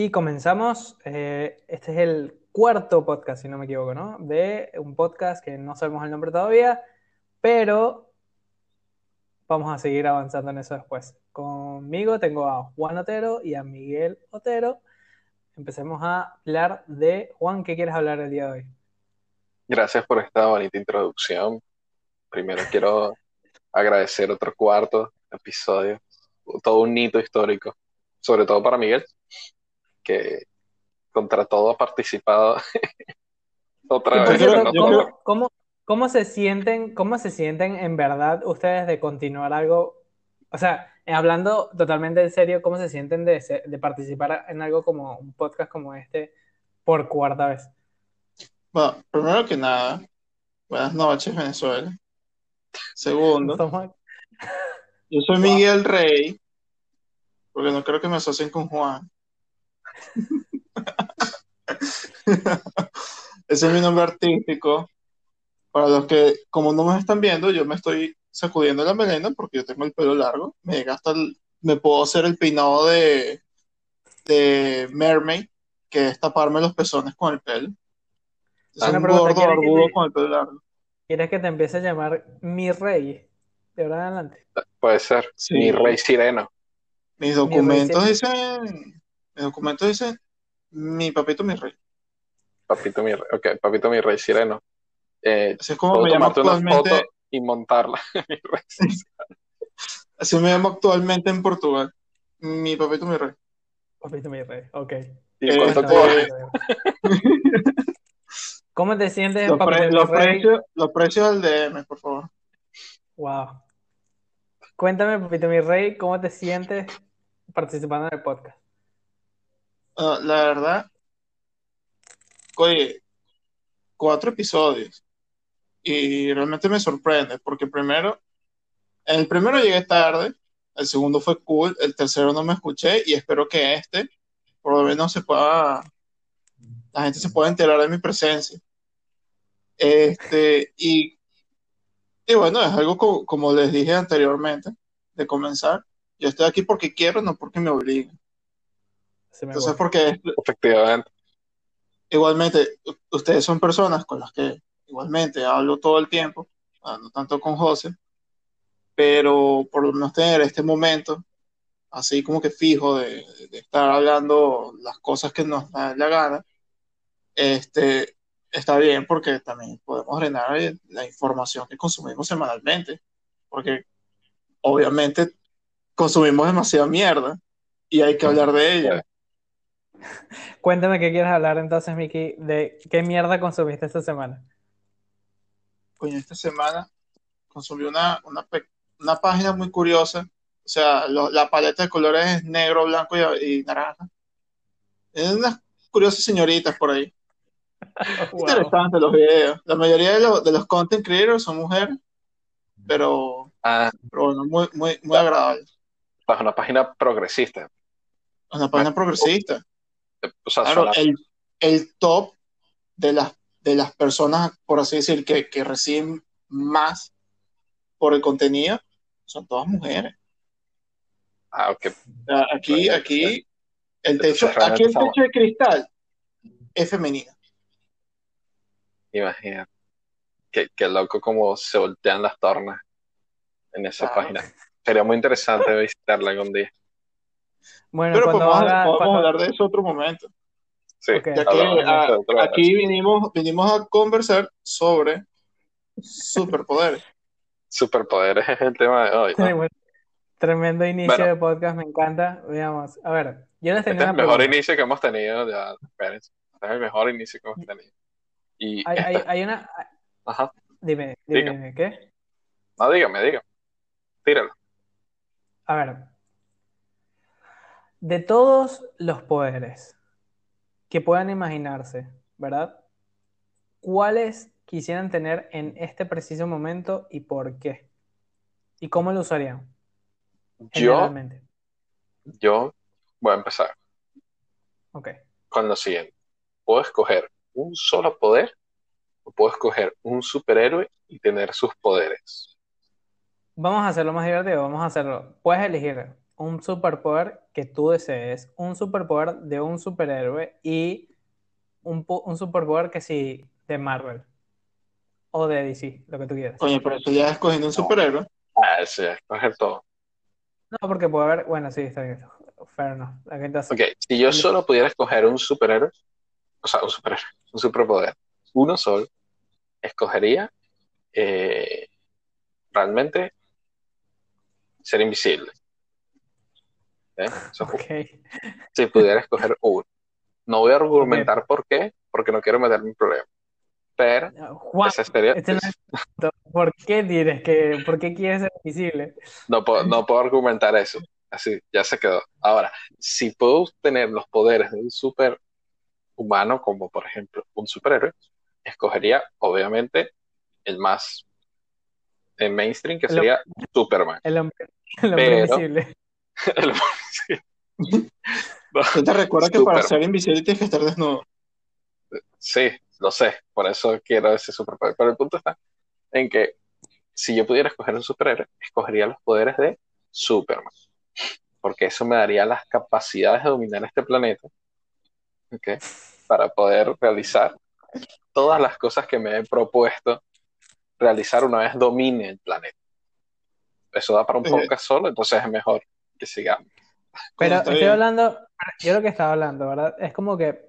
[0.00, 0.96] Y comenzamos.
[1.04, 4.16] eh, este es el cuarto podcast, si no me equivoco, ¿no?
[4.20, 6.80] De un podcast que no sabemos el nombre todavía,
[7.40, 8.12] pero
[9.48, 11.16] vamos a seguir avanzando en eso después.
[11.32, 14.82] Conmigo tengo a Juan Otero y a Miguel Otero.
[15.56, 18.66] Empecemos a hablar de Juan, ¿qué quieres hablar el día de hoy?
[19.66, 21.60] Gracias por esta bonita introducción.
[22.30, 23.14] Primero quiero
[23.72, 26.00] agradecer otro cuarto episodio,
[26.62, 27.74] todo un hito histórico,
[28.20, 29.04] sobre todo para Miguel,
[30.02, 30.44] que
[31.12, 32.56] contra todo ha participado
[33.88, 34.38] otra vez.
[34.38, 35.20] cierto, no yo ¿cómo, todo.
[35.22, 35.52] cómo-
[35.84, 40.02] cómo se sienten, cómo se sienten en verdad ustedes de continuar algo?
[40.50, 45.16] O sea, hablando totalmente en serio, ¿cómo se sienten de, de participar en algo como
[45.18, 46.34] un podcast como este
[46.84, 47.68] por cuarta vez?
[48.72, 50.02] Bueno, primero que nada,
[50.68, 51.96] buenas noches, Venezuela.
[52.94, 53.56] Segundo,
[55.10, 56.40] yo soy Miguel Rey,
[57.52, 59.10] porque no creo que me asocien con Juan.
[63.48, 64.90] Ese es mi nombre artístico.
[65.70, 69.58] Para los que, como no me están viendo, yo me estoy sacudiendo la melena porque
[69.58, 70.56] yo tengo el pelo largo.
[70.62, 73.42] Me llega hasta el- me puedo hacer el peinado de,
[74.24, 75.46] de Mermaid,
[75.90, 77.68] que es taparme los pezones con el pelo.
[78.74, 80.62] Es un gordo ¿quieres que barbudo te- con el pelo largo.
[81.08, 83.26] ¿Quieres que te empiece a llamar mi rey?
[83.74, 84.46] De ahora en adelante.
[84.78, 85.26] Puede ser.
[85.34, 85.54] Sí.
[85.54, 86.52] Mi rey sireno.
[87.16, 88.62] Mis documentos dicen,
[89.34, 90.20] mis documentos dicen,
[90.70, 91.72] mi papito, mi rey.
[92.66, 93.24] Papito mi rey.
[93.32, 94.62] Ok, papito mi rey sireno.
[95.22, 97.98] Eh, Así es como puedo me llamo actualmente, foto y montarla.
[98.28, 98.62] Mi rey
[100.18, 101.92] así me llamo actualmente en Portugal.
[102.40, 103.30] Mi papito, mi rey.
[103.98, 104.92] Papito mi rey, ok.
[105.40, 106.28] ¿Y Eh, cuánto cobras?
[108.78, 112.30] ¿Cómo te sientes, Los, pre- los precios, los precios del DM, por favor.
[113.16, 113.60] Wow.
[114.76, 116.86] Cuéntame, papito mi rey, ¿cómo te sientes
[117.52, 118.56] participando en el podcast?
[119.96, 120.90] Ah, la verdad,
[122.56, 123.02] oye,
[123.96, 125.04] cuatro episodios.
[125.82, 128.20] Y realmente me sorprende, porque primero,
[129.06, 130.34] el primero llegué tarde,
[130.76, 134.08] el segundo fue cool, el tercero no me escuché, y espero que este,
[134.62, 135.82] por lo menos se pueda,
[136.92, 138.60] la gente se pueda enterar de mi presencia.
[139.78, 141.18] Este, y,
[142.26, 144.70] y bueno, es algo co- como les dije anteriormente,
[145.14, 145.84] de comenzar.
[146.18, 148.18] Yo estoy aquí porque quiero, no porque me obliguen.
[149.30, 151.10] Se me Entonces, porque Efectivamente.
[152.10, 152.80] igualmente,
[153.10, 156.48] ustedes son personas con las que igualmente hablo todo el tiempo,
[156.82, 157.94] ah, no tanto con José,
[158.94, 161.22] pero por lo menos tener este momento
[161.90, 166.44] así como que fijo de, de estar hablando las cosas que nos da la gana,
[167.34, 168.16] este,
[168.50, 170.56] está bien porque también podemos drenar
[170.88, 173.00] la información que consumimos semanalmente,
[173.48, 173.84] porque
[174.60, 175.32] obviamente
[175.94, 177.38] consumimos demasiada mierda
[177.88, 179.02] y hay que hablar de ella.
[180.60, 184.44] Cuéntame qué quieres hablar entonces, Miki, de qué mierda consumiste esta semana.
[185.96, 186.88] Coño, esta semana
[187.48, 188.46] consumí una, una,
[189.00, 190.28] una página muy curiosa.
[190.64, 194.08] O sea, lo- la paleta de colores es negro, blanco y, y naranja.
[195.12, 195.58] Es unas
[195.90, 197.12] curiosas señoritas por ahí.
[198.32, 198.40] Wow.
[198.48, 199.60] Interesantes los videos.
[199.64, 201.96] La mayoría de, los de los content creators son mujeres,
[202.86, 205.62] pero, Ah, pero bueno, muy, muy, muy agradable.
[205.62, 207.68] es una página progresista.
[208.52, 209.62] Una página progresista.
[210.44, 211.14] O sea, Claro, el,
[211.60, 212.34] el top
[212.96, 217.12] de las, de las personas, por así decir, que, que reciben más
[217.98, 218.80] por el contenido,
[219.24, 220.14] son todas mujeres.
[221.50, 221.86] Ah, ok.
[222.54, 223.46] Aquí, aquí,
[224.02, 225.88] el techo, aquí el techo de cristal
[226.74, 227.32] es femenino.
[229.12, 229.68] Imagina.
[230.50, 232.80] Qué, qué loco como se voltean las tornas
[233.72, 234.22] en esa Claro.
[234.22, 234.54] página.
[234.84, 236.70] Sería muy interesante visitarla algún día.
[237.90, 240.28] Bueno, Pero cuando podemos, haga, podemos cuando- hablar de eso otro momento.
[241.00, 241.12] Sí.
[241.14, 245.24] Ya que aquí vinimos, vinimos a conversar sobre
[246.00, 247.02] superpoderes.
[247.68, 249.34] Superpoderes es el tema de hoy.
[249.36, 249.46] ¿no?
[249.46, 249.70] Sí, bueno,
[250.38, 251.26] tremendo inicio Bueno.
[251.26, 252.42] de podcast, me encanta.
[252.48, 254.56] Veamos, a ver, yo les Este tenía es el mejor pregunta.
[254.56, 255.48] inicio que hemos tenido.
[255.50, 256.32] Ya, espérense.
[256.54, 257.92] Este es el mejor inicio que hemos tenido.
[258.58, 259.70] Y Hay, hay, esta- hay una,
[260.24, 260.52] Ajá.
[260.80, 262.12] dime, dime, dime, ¿qué?
[262.78, 263.44] No, dígame, dígame.
[264.24, 264.52] Tíralo.
[265.66, 265.96] A ver,
[268.00, 269.98] de todos los poderes
[270.88, 272.78] que puedan imaginarse, ¿verdad?
[273.80, 277.88] ¿Cuáles quisieran tener en este preciso momento y por qué?
[278.80, 279.68] ¿Y cómo lo usarían?
[280.58, 281.42] Yo, Generalmente.
[282.24, 282.74] yo
[283.20, 283.70] voy a empezar
[284.92, 285.08] Ok.
[285.48, 286.14] con lo siguiente.
[286.64, 288.56] Puedo escoger un solo poder
[289.24, 292.56] o puedo escoger un superhéroe y tener sus poderes.
[293.54, 295.34] Vamos a hacerlo más divertido, vamos a hacerlo.
[295.42, 301.08] Puedes elegir un superpoder que tú desees, un superpoder de un superhéroe y
[301.82, 304.22] un, po- un superpoder que sí de Marvel
[305.30, 306.58] o de DC, lo que tú quieras.
[306.58, 308.26] Coño, pero eso ya escogiendo un superhéroe.
[308.56, 309.84] Ah, sí, escoger todo.
[310.70, 312.20] No, porque puede haber, bueno, sí, está bien.
[312.76, 313.10] Fair enough.
[313.26, 315.90] La gente hace- Ok, si yo solo pudiera escoger un superhéroe,
[316.60, 318.14] o sea, un superhéroe, un superpoder,
[318.54, 319.06] uno solo,
[319.80, 320.50] escogería
[321.12, 321.88] eh,
[322.72, 323.32] realmente
[324.82, 325.50] ser invisible.
[327.16, 327.24] ¿Eh?
[327.24, 327.82] Eso es Ok.
[328.72, 329.84] si pudiera escoger uno.
[330.46, 333.28] No voy a argumentar por qué, porque no quiero meterme en problemas.
[333.96, 335.74] Pero Juan, ese sería, este no es.
[336.52, 339.14] ¿por qué tienes que, por qué quieres ser visible?
[339.48, 341.00] no, puedo, no puedo argumentar eso.
[341.30, 342.22] Así, ya se quedó.
[342.40, 345.38] Ahora, si puedo tener los poderes de un super
[346.18, 348.12] humano, como por ejemplo un superhéroe,
[348.64, 350.10] escogería obviamente
[350.64, 351.24] el más
[352.36, 353.40] en mainstream, que El- sería
[353.72, 354.20] Superman.
[354.22, 354.66] El hombre,
[355.02, 355.96] el hombre Pero- invisible.
[356.56, 356.72] El-.
[358.70, 361.22] No, ¿Tú te recuerdas que para ser invisible tienes que estar desnudo?
[362.38, 362.68] Sí,
[363.00, 364.94] lo sé, por eso quiero ese superpoder.
[364.96, 365.58] Pero el punto está
[366.12, 366.56] en que
[367.14, 369.78] si yo pudiera escoger un superhéroe, escogería los poderes de
[370.10, 370.72] Superman.
[371.62, 374.46] Porque eso me daría las capacidades de dominar este planeta,
[376.26, 377.56] Para poder realizar
[378.32, 380.22] todas las cosas que me he propuesto
[380.98, 382.76] realizar una vez domine el planeta.
[383.92, 385.82] Eso da para un podcast solo, entonces es mejor
[386.18, 386.68] que sigamos.
[387.36, 387.90] Pero estoy bien.
[387.90, 388.38] hablando,
[388.82, 389.94] yo lo que estaba hablando, ¿verdad?
[389.98, 390.68] Es como que,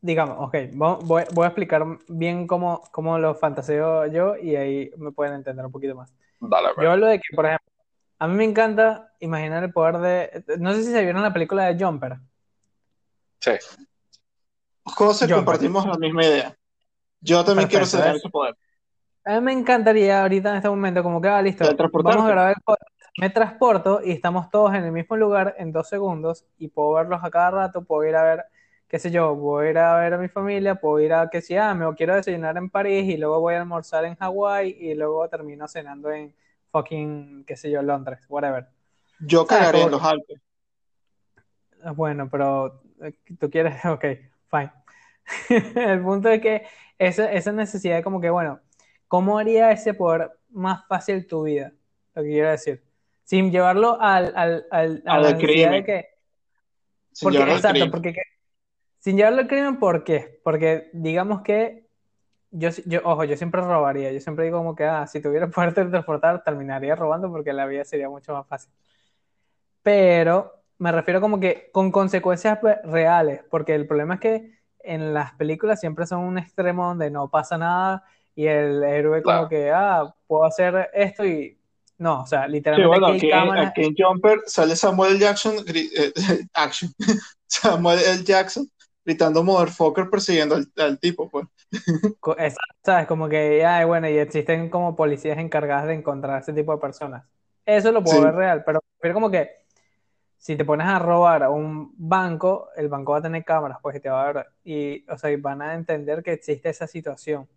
[0.00, 4.90] digamos, ok, vo- voy, voy a explicar bien cómo, cómo lo fantaseo yo y ahí
[4.96, 6.12] me pueden entender un poquito más.
[6.40, 6.70] Dale.
[6.80, 7.72] Yo hablo de que, por ejemplo,
[8.18, 11.66] a mí me encanta imaginar el poder de, no sé si se vieron la película
[11.72, 12.16] de Jumper.
[13.40, 13.52] Sí,
[14.94, 16.56] José, Yo, compartimos la misma idea.
[17.20, 18.56] Yo también quiero Perfecto, tener ese poder.
[19.24, 22.54] A mí me encantaría ahorita en este momento, como que, ah, listo, vamos a grabar
[22.56, 22.90] el podcast.
[23.18, 27.18] Me transporto y estamos todos en el mismo lugar en dos segundos y puedo verlos
[27.22, 28.44] a cada rato, puedo ir a ver,
[28.86, 31.56] qué sé yo, puedo ir a ver a mi familia, puedo ir a que si,
[31.56, 35.28] ah, me quiero desayunar en París y luego voy a almorzar en Hawái y luego
[35.28, 36.32] termino cenando en
[36.70, 38.68] fucking, qué sé yo, Londres, whatever.
[39.18, 40.40] Yo cagaría en los Alpes.
[41.82, 44.04] Ah, Bueno, pero eh, tú quieres, ok,
[44.50, 44.72] fine.
[45.76, 46.66] El punto es que
[46.98, 48.60] esa, esa necesidad de como que, bueno,
[49.08, 51.72] ¿cómo haría ese poder más fácil tu vida?
[52.14, 52.82] Lo que quiero decir.
[53.24, 55.82] Sin llevarlo al, al, al, a Al la necesidad crimen.
[55.82, 56.06] de que...
[57.12, 57.90] Sin Porque, al exacto, crimen.
[57.90, 58.22] porque que-
[59.00, 60.40] sin llevarlo al crimen, ¿por qué?
[60.44, 61.88] Porque digamos que
[62.50, 65.74] yo, yo, ojo, yo siempre robaría, yo siempre digo como que, ah, si tuviera poder
[65.74, 68.72] teletransportar, terminaría robando porque la vida sería mucho más fácil.
[69.82, 75.12] Pero me refiero como que con consecuencias pe- reales, porque el problema es que en
[75.14, 78.04] las películas siempre son un extremo donde no pasa nada
[78.34, 79.48] y el héroe como Claro.
[79.48, 81.56] que, ah, puedo hacer esto y...
[81.98, 83.68] No, o sea, Sí, literalmente bueno, aquí cámaras...
[83.70, 85.20] aquí en Jumper sale Samuel L.
[85.20, 86.12] Jackson, eh,
[86.54, 86.92] action.
[87.46, 88.24] Samuel L.
[88.24, 88.68] Jackson
[89.04, 91.46] gritando Motherfucker persiguiendo al, al tipo, pues.
[92.38, 93.06] Exacto, ¿sabes?
[93.06, 97.24] Como que, ay, bueno, y existen como policías encargadas de encontrar ese tipo de personas.
[97.64, 98.24] Eso lo puedo Sí.
[98.24, 99.57] ver real, pero, pero como que
[100.38, 103.96] si te pones a robar a un banco, el banco va a tener cámaras, pues,
[103.96, 106.86] y te va a ver, y, o sea, y van a entender que existe esa
[106.86, 107.48] situación.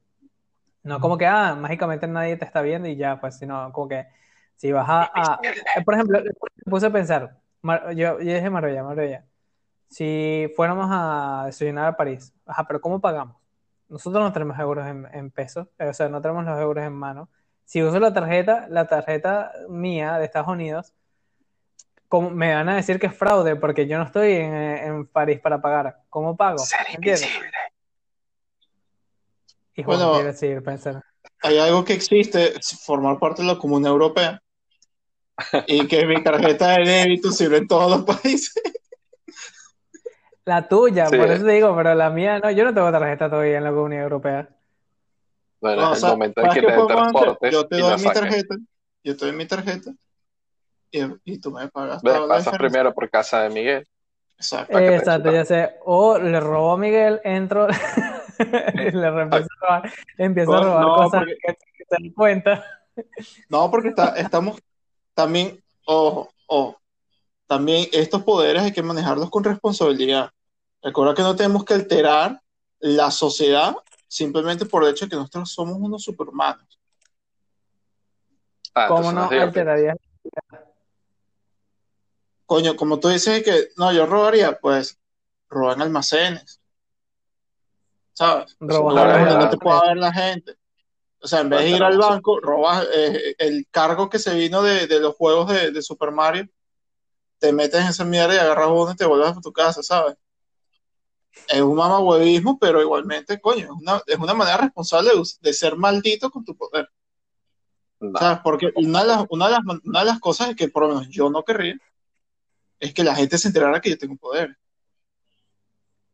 [0.83, 4.07] No como que, ah, mágicamente nadie te está viendo y ya, pues, sino como que
[4.55, 5.03] si vas a,
[5.35, 5.41] a-
[5.75, 9.25] eh, por ejemplo, me puse a pensar, Mar- yo, yo dije Marbella, Marbella,
[9.89, 13.37] si fuéramos a desayunar a París, ajá, pero ¿cómo pagamos?
[13.89, 16.93] Nosotros no tenemos euros en, en pesos, eh, o sea, no tenemos los euros en
[16.93, 17.29] mano.
[17.65, 20.93] Si uso la tarjeta, la tarjeta mía de Estados Unidos,
[22.11, 25.39] ¿cómo- me van a decir que es fraude porque yo no estoy en, en París
[25.39, 26.01] para pagar.
[26.09, 26.57] ¿Cómo pago?
[26.59, 27.49] ser invisible.
[29.75, 30.13] Y Juan Bueno.
[30.15, 31.01] quiere seguir pensando.
[31.41, 32.53] Hay algo que existe,
[32.83, 34.41] formar parte de la Comunidad Europea.
[35.67, 38.53] Y que mi tarjeta de débito sirve en todos los países.
[40.43, 41.15] La tuya, Sí.
[41.17, 43.69] por eso te digo, pero la mía no, yo no tengo tarjeta todavía en la
[43.71, 44.49] Comunidad Europea.
[45.61, 47.97] Bueno, No, o es el sea, momento en ¿sabes que te transportes Yo te doy
[47.97, 48.55] mi tarjeta,
[49.03, 49.91] yo te doy mi tarjeta
[50.91, 52.51] y, y tú me pagas pasas diferencia.
[52.57, 53.87] primero por casa de Miguel.
[54.37, 54.77] Exacto.
[54.77, 55.75] Que ya sé.
[55.85, 57.67] O le robó a Miguel, entro,
[58.39, 62.65] le empiezo a robar, empiezo a robar no, cosas porque- que que se dan cuenta.
[63.49, 64.59] No, porque está, estamos
[65.13, 66.81] también, ojo, ojo,
[67.47, 70.29] también estos poderes hay que manejarlos con responsabilidad.
[70.81, 72.41] Recuerda que no tenemos que alterar
[72.79, 73.75] la sociedad
[74.07, 76.79] simplemente por el hecho de que nosotros somos unos superhumanos.
[78.73, 79.95] Ah, ¿Cómo no es divertido.
[82.51, 84.99] Coño, como tú dices que no, yo robaría, pues
[85.47, 86.59] roban almacenes.
[88.11, 88.57] ¿sabes?
[88.59, 90.57] La no te pueda ver la gente.
[91.21, 94.61] O sea, en vez de ir al banco, robas eh, el cargo que se vino
[94.61, 96.45] de, de los juegos de, de Super Mario,
[97.39, 100.17] te metes en esa mierda y agarras uno y te vuelves a tu casa, ¿sabes?
[101.47, 106.29] Es un mamahuevismo, pero igualmente, coño, es una, es una manera responsable de, ser maldito
[106.29, 106.89] con tu poder.
[108.01, 108.39] No, ¿Sabes?
[108.43, 110.89] Porque una de, las, una, de las, una de las cosas es que por lo
[110.89, 111.79] menos yo no querría
[112.81, 114.57] es que la gente se enterara que yo tengo poder.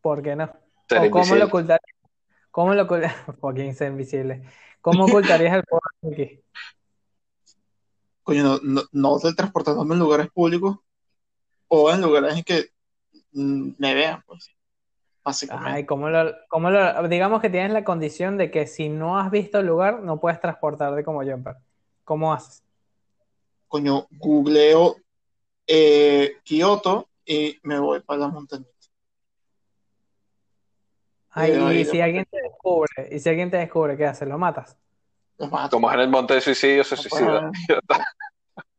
[0.02, 0.52] ¿Por qué no?
[0.90, 1.96] ser ¿O cómo lo ocultarías?
[2.52, 3.82] ¿Cómo lo ocultarías?
[3.82, 4.44] Invisible.
[4.82, 6.42] ¿Cómo ocultarías el poder aquí?
[8.24, 10.78] Coño, no, no, no teletransportándome en lugares públicos
[11.70, 12.68] o en lugares en que
[13.34, 14.50] mm, me vean, pues.
[15.24, 15.72] Básicamente.
[15.72, 19.32] Ay, ¿cómo lo, cómo lo- digamos que tienes la condición de que si no has
[19.32, 21.56] visto el lugar, no puedes transportarte como jumper.
[22.06, 22.64] ¿Cómo haces?
[23.68, 24.96] Coño, googleo
[25.68, 28.66] eh, Kioto y me voy para la montaña.
[31.30, 34.28] Ay, ahí y si alguien te descubre, y si alguien te descubre, ¿qué haces?
[34.28, 34.78] ¿Lo matas?
[35.38, 35.78] Los mato.
[35.78, 37.52] Como es en el monte de suicidio, se suicida.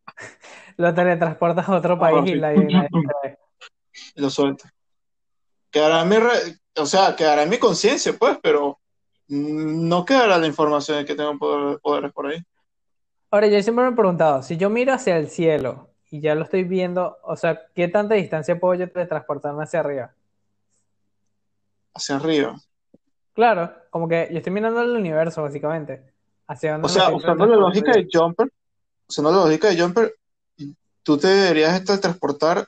[0.76, 2.58] Lo teletransportas a otro Ah, país y la y
[4.16, 4.64] lo suelto.
[5.70, 8.78] Quedará en mi, re- o sea, quedará en mi conciencia, pues, pero
[9.28, 12.38] no quedará la información de que tengo poder- poderes por ahí.
[13.30, 16.44] Ahora, yo siempre me he preguntado, si yo miro hacia el cielo y ya lo
[16.44, 20.12] estoy viendo, o sea, ¿qué tanta distancia puedo yo teletransportarme hacia arriba?
[21.94, 22.56] Hacia arriba.
[23.34, 26.12] Claro, como que yo estoy mirando el universo, básicamente.
[26.46, 28.48] Hacia dónde O sea, usando la lógica de Jumper,
[29.08, 30.14] usando la lógica de Jumper,
[31.02, 32.66] tú te deberías teletransportar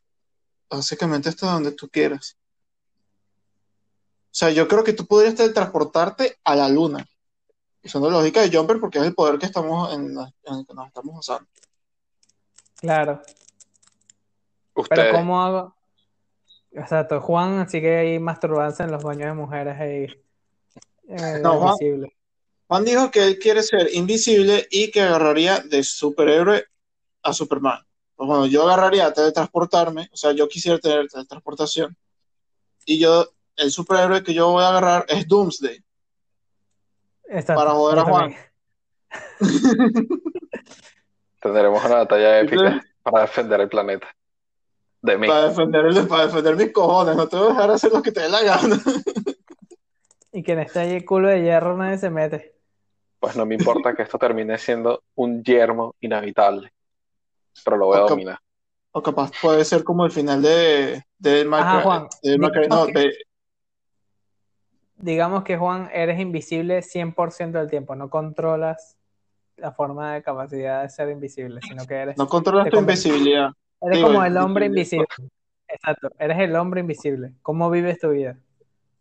[0.68, 2.36] básicamente hasta donde tú quieras.
[3.52, 7.04] O sea, yo creo que tú podrías teletransportarte a la luna.
[7.82, 10.66] Usando la lógica de Jumper, porque es el poder que estamos en, la- en el
[10.66, 11.48] que nos estamos usando.
[12.80, 13.20] Claro,
[14.74, 15.76] pero Ustedes, ¿cómo hago?
[16.72, 20.06] Exacto, Juan sigue ahí masturbándose en los baños de mujeres ahí.
[21.08, 22.16] eh, No, Juan- invisible.
[22.68, 26.64] Juan dijo que él quiere ser invisible y que agarraría de superhéroe
[27.22, 27.80] a Superman.
[28.14, 31.96] Pues bueno, yo agarraría a teletransportarme, o sea, yo quisiera tener teletransportación.
[32.86, 35.82] Y yo, el superhéroe que yo voy a agarrar es Doomsday.
[37.28, 38.36] Exacto, para joder a Juan.
[41.40, 44.08] tendremos una batalla épica para defender el planeta.
[45.02, 45.26] De mí.
[45.26, 48.20] Para defender, para defender mis cojones, no te voy a dejar hacer lo que te
[48.20, 48.76] dé la gana.
[50.32, 52.54] Y que en este ahí culo de hierro nadie se mete.
[53.18, 56.72] Pues no me importa que esto termine siendo un yermo inhabitable.
[57.64, 58.38] Pero lo voy a dominar.
[58.92, 62.08] O capaz puede ser como el final de, de Ajá, Juan.
[62.22, 63.18] de no, de-
[64.96, 68.96] Digamos que Juan, eres invisible 100% del tiempo, no controlas
[69.60, 73.50] la forma de capacidad de ser invisible, sino que eres, no controlas tu invisibilidad.
[73.80, 75.04] eres digo, como el hombre invisible.
[75.04, 75.30] invisible.
[75.68, 77.34] Exacto, eres el hombre invisible.
[77.42, 78.36] ¿Cómo vives tu vida?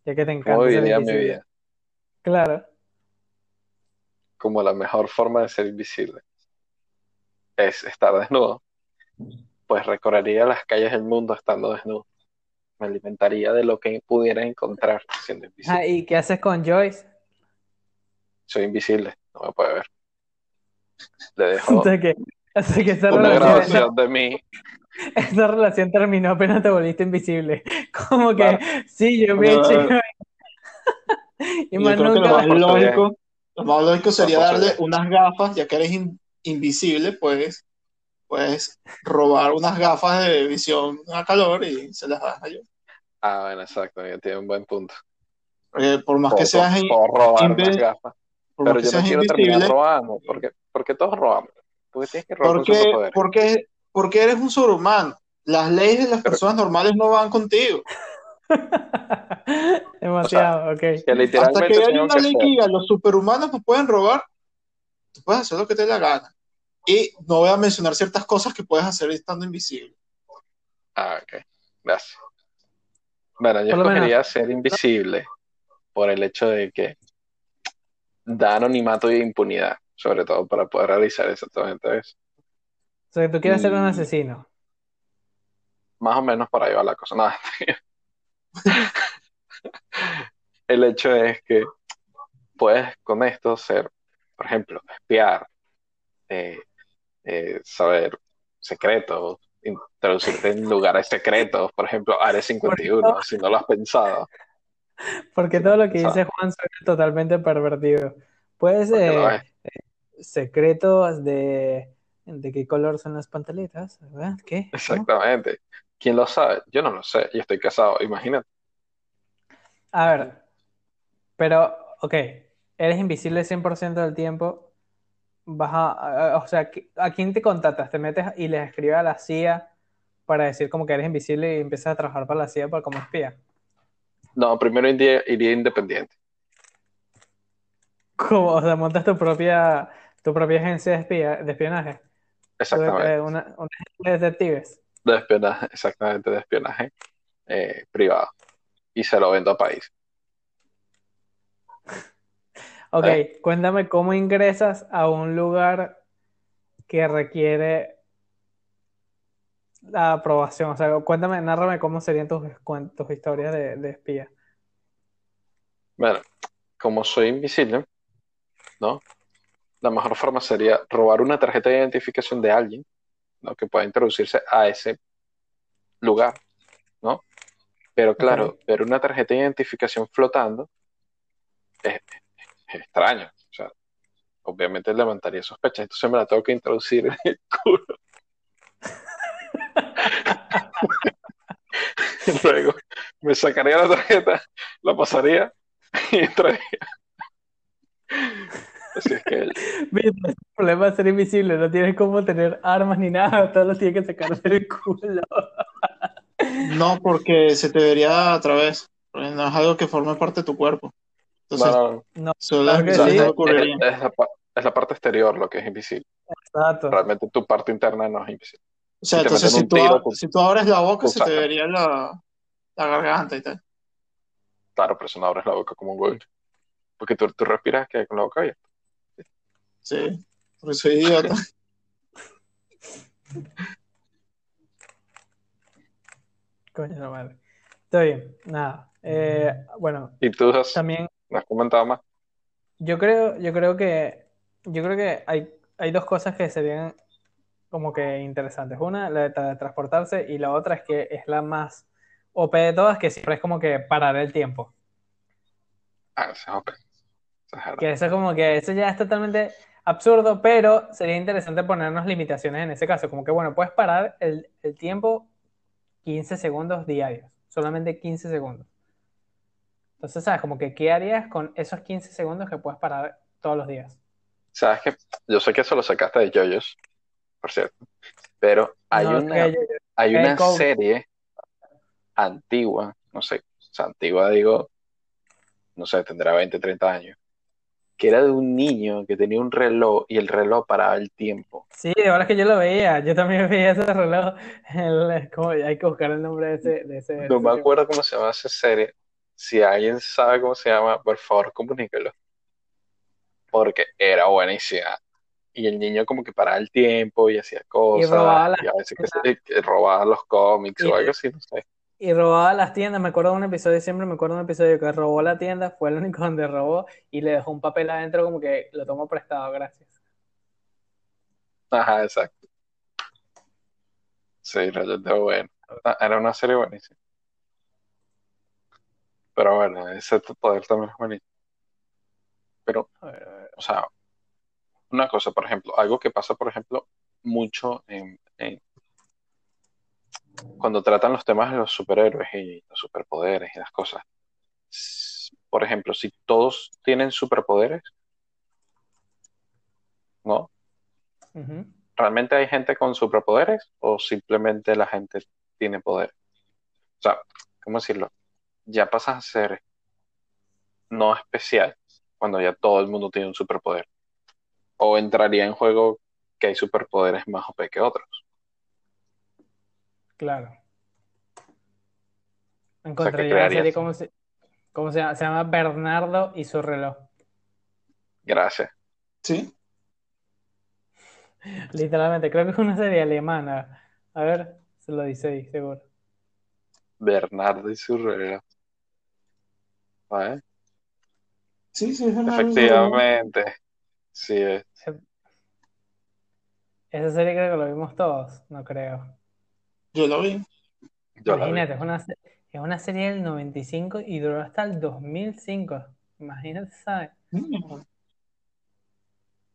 [0.05, 1.23] Ya que te encanta ¿Cómo ser viviría mi invisible.
[1.25, 1.45] vida?
[2.21, 2.65] Claro.
[4.37, 6.21] Como la mejor forma de ser invisible
[7.57, 8.61] es estar desnudo.
[9.67, 12.07] Pues recorrería las calles del mundo estando desnudo.
[12.79, 15.77] Me alimentaría de lo que pudiera encontrar siendo invisible.
[15.79, 17.05] Ah, ¿y qué haces con Joyce?
[18.45, 19.85] Soy invisible, no me puede ver.
[21.35, 22.15] Le dejo O sea que,
[22.55, 24.39] o sea que esa, una relación, grabación de mí.
[25.15, 27.63] esa relación terminó apenas te volviste invisible.
[28.09, 28.59] Como que, Claro.
[28.87, 30.01] sí, yo me Bueno, eché.
[31.71, 33.17] y Yo más creo que lo nunca más lógico,
[33.55, 37.65] lo más lógico sería darle unas gafas, ya que eres in- invisible, pues,
[38.27, 42.59] puedes robar unas gafas de visión a calor y se las das a yo.
[43.21, 44.93] Ah, bueno, exacto, ya tiene un buen punto.
[45.71, 48.15] Porque por más que Puedo, seas, puedo robar unas gafas, por
[48.65, 51.49] pero que yo no quiero terminar invisible, robando, porque, porque todos robamos.
[51.91, 55.15] Porque tienes que robar porque, porque, porque eres un sobrehumano.
[55.45, 57.81] Las leyes de las Pero- personas normales no van contigo.
[60.01, 60.79] Demasiado, ok.
[60.79, 64.23] Que Hasta que haya una que ley que diga los superhumanos no pueden robar,
[65.13, 66.35] tú puedes hacer lo que te dé la gana.
[66.85, 69.95] Y no voy a mencionar ciertas cosas que puedes hacer estando invisible.
[70.95, 71.41] Ah, ok.
[71.83, 72.17] Gracias.
[73.39, 75.25] Bueno, yo menos- escogería ser invisible
[75.93, 76.97] por el hecho de que
[78.37, 82.15] da anonimato y impunidad, sobre todo para poder realizar exactamente eso.
[82.37, 83.87] O sea, que tú quieres ser un Mm.
[83.87, 84.47] asesino.
[85.99, 87.15] Más o menos para ahí va la cosa.
[87.15, 87.29] No,
[90.67, 91.65] el hecho es que
[92.57, 93.89] puedes con esto ser,
[94.35, 95.47] por ejemplo, espiar,
[96.29, 96.59] eh,
[97.23, 98.17] eh, saber
[98.59, 104.29] secretos, introducirte en lugares secretos, por ejemplo, Área 51, si no lo has pensado.
[105.35, 108.15] Porque todo lo que dice Juan suena totalmente pervertido.
[108.87, 109.43] Lo eh,
[110.21, 111.93] secretos de,
[112.25, 114.37] de qué color son las pantaletas, ¿verdad?
[114.45, 114.71] ¿Qué?
[114.71, 115.61] Exactamente.
[115.99, 116.61] ¿Quién lo sabe?
[116.67, 117.29] Yo no lo sé.
[117.33, 118.47] Yo estoy casado, imagínate.
[119.91, 120.43] A ver,
[121.35, 122.13] Pero, ok,
[122.77, 124.73] eres invisible 100% del tiempo.
[125.45, 127.91] Vas a, a- o sea, ¿a quién te contactas?
[127.91, 129.71] Te metes y les escribes a la CIA
[130.25, 132.99] para decir como que eres invisible y empiezas a trabajar para la CIA para como
[132.99, 133.37] espía.
[134.35, 136.15] No, primero iría, iría independiente.
[138.15, 139.89] Como, o sea, montas tu propia,
[140.23, 141.99] tu propia agencia de, espía, de espionaje.
[142.57, 143.21] Exactamente.
[143.21, 144.81] Una, una agencia de detectives.
[145.03, 146.91] De espionaje, exactamente, de espionaje
[147.47, 148.29] eh, privado.
[148.93, 149.91] Y se lo vendo a país.
[152.91, 153.39] Ok, ¿Eh?
[153.41, 156.03] cuéntame cómo ingresas a un lugar
[156.87, 157.98] que requiere
[159.81, 160.71] la aprobación.
[160.71, 162.43] O sea, cuéntame, nárrame cómo serían tus,
[162.95, 164.29] tus historias de, de espía.
[165.97, 166.19] Bueno,
[166.79, 167.85] como soy invisible,
[168.79, 169.01] ¿no?
[169.81, 172.85] La mejor forma sería robar una tarjeta de identificación de alguien,
[173.41, 173.55] ¿no?
[173.55, 174.99] Que pueda introducirse a ese
[176.01, 176.33] lugar,
[177.01, 177.21] ¿no?
[177.93, 178.65] Pero claro, Ok.
[178.65, 180.69] ver una tarjeta de identificación flotando
[181.83, 181.95] es,
[182.67, 183.25] es extraño.
[183.25, 183.71] O sea,
[184.43, 185.83] obviamente levantaría sospechas.
[185.83, 187.97] Entonces me la tengo que introducir en el culo.
[192.43, 192.73] Luego
[193.21, 194.41] me sacaría la tarjeta,
[194.81, 195.51] la pasaría
[196.11, 196.59] y entraría.
[198.95, 199.49] Así es que
[199.91, 203.77] Mira, el problema es ser invisible, no tienes cómo tener armas ni nada, todo lo
[203.77, 205.21] tienes que sacar del culo.
[206.77, 208.89] No, porque se te vería a través.
[209.13, 210.93] No es algo que forme parte de tu cuerpo.
[211.49, 213.11] Entonces, no, no, solo claro sí.
[213.11, 214.13] es, la,
[214.55, 216.05] es la parte exterior lo que es invisible.
[216.45, 216.91] exacto.
[216.91, 218.63] Realmente tu parte interna no es invisible.
[219.01, 219.77] O sea, Si entonces si tú,
[220.13, 222.21] si tú abres la boca, se te vería la,
[222.75, 223.61] la garganta y tal.
[224.73, 226.17] Claro, pero eso no abres la boca como un huevo.
[226.97, 228.61] Porque tú, tú respiras que con la boca abierta.
[229.81, 230.25] Sí,
[230.59, 231.29] porque soy idiota.
[236.73, 237.37] Coño, no madre.
[237.85, 238.91] Está bien, nada.
[239.01, 242.01] Eh, bueno, Y tú has, también has comentado más.
[242.77, 244.25] yo creo, yo creo que,
[244.65, 246.93] yo creo que hay, hay dos cosas que serían
[247.69, 248.79] como que interesantes.
[248.79, 251.87] Una, la de transportarse, y la otra es que es la más
[252.33, 254.73] OP de todas, que siempre es como que parar el tiempo.
[256.15, 256.75] Ah, eso es.
[257.51, 257.77] Eso es.
[257.77, 259.51] Que eso como que eso ya es totalmente
[259.83, 263.09] absurdo, pero sería interesante ponernos limitaciones en ese caso.
[263.09, 265.27] Como que, bueno, puedes parar el, el tiempo
[266.03, 268.67] 15 segundos diarios, solamente 15 segundos.
[269.95, 270.39] Entonces, ¿sabes?
[270.39, 273.99] Como que, ¿qué harías con esos 15 segundos que puedes parar todos los días?
[274.51, 274.95] Sabes que
[275.27, 276.77] yo sé que eso lo sacaste de JoJo's,
[277.39, 277.85] por cierto.
[278.39, 279.49] Pero hay No una,
[279.95, 281.07] hay una serie
[282.15, 284.69] antigua, no sé, o sea, antigua digo,
[285.75, 287.17] no sé, tendrá 20, 30 años,
[287.97, 291.65] que era de un niño que tenía un reloj y el reloj paraba el tiempo.
[291.71, 294.35] Sí, de verdad que yo lo veía, yo también veía ese reloj.
[294.73, 296.83] El- como- hay que buscar el nombre de ese.
[296.85, 298.93] De ese, No me acuerdo cómo se llama esa serie.
[299.35, 302.11] Si alguien sabe cómo se llama, por favor, comuníquelo.
[303.49, 304.97] Porque era buenísima.
[305.53, 308.11] Y el niño como que paraba el tiempo y hacía cosas.
[308.11, 311.39] robaba Y a veces que, se- que robaba los cómics Y- o algo así, no
[311.41, 311.65] sé.
[312.01, 314.79] Y robaba las tiendas, me acuerdo de un episodio, siempre me acuerdo de un episodio
[314.79, 318.23] que robó la tienda, fue el único donde robó y le dejó un papel adentro
[318.23, 320.01] como que lo tomó prestado, gracias.
[321.71, 322.47] Ajá, exacto.
[324.41, 325.49] Sí, realmente bueno.
[325.83, 326.97] Ah, Era una serie buenísima.
[329.35, 331.25] Pero bueno, ese poder también es bonito.
[332.63, 333.51] Pero, A ver, a ver.
[333.57, 333.85] o sea,
[334.91, 336.87] una cosa, por ejemplo, algo que pasa, por ejemplo,
[337.23, 338.61] mucho en, en-
[340.57, 344.03] cuando tratan los temas de los superhéroes y los superpoderes y las cosas.
[345.49, 347.81] Por ejemplo, si todos tienen superpoderes,
[350.23, 350.49] ¿no?
[351.95, 355.19] ¿Realmente hay gente con superpoderes o simplemente la gente
[355.57, 356.13] tiene poder?
[356.99, 357.19] O sea,
[357.63, 358.09] ¿cómo decirlo?
[358.65, 359.61] Ya pasas a ser
[360.89, 361.75] no especial
[362.17, 363.87] cuando ya todo el mundo tiene un superpoder.
[364.79, 365.99] O entraría en juego
[366.39, 368.07] que hay superpoderes más OP que otros.
[370.17, 370.51] Claro.
[372.83, 373.59] ¿qué Encontré ya la crearías?
[373.59, 374.11] serie, ¿cómo se,
[374.73, 375.15] cómo se llama?
[375.15, 376.97] Se llama Bernardo y su reloj.
[378.23, 378.69] Gracias.
[379.23, 379.53] ¿Sí?
[381.73, 383.81] Literalmente, creo que es una serie alemana.
[384.13, 385.81] A ver, se lo dice ahí, seguro.
[386.99, 388.41] Bernardo y su reloj.
[390.09, 390.41] ¿Vale?
[391.71, 392.17] Sí, sí, es.
[392.17, 393.55] Efectivamente.
[394.11, 394.65] Sí, es.
[396.91, 399.15] Esa serie creo que lo vimos todos, no creo.
[399.93, 400.41] Yo lo vi.
[401.23, 401.51] Yo la vi.
[401.51, 401.95] Imagínate, es una,
[402.51, 405.85] es una serie del 95 y duró hasta el 2005.
[406.19, 407.11] Imagínate, ¿sabes?
[407.31, 407.81] Mm.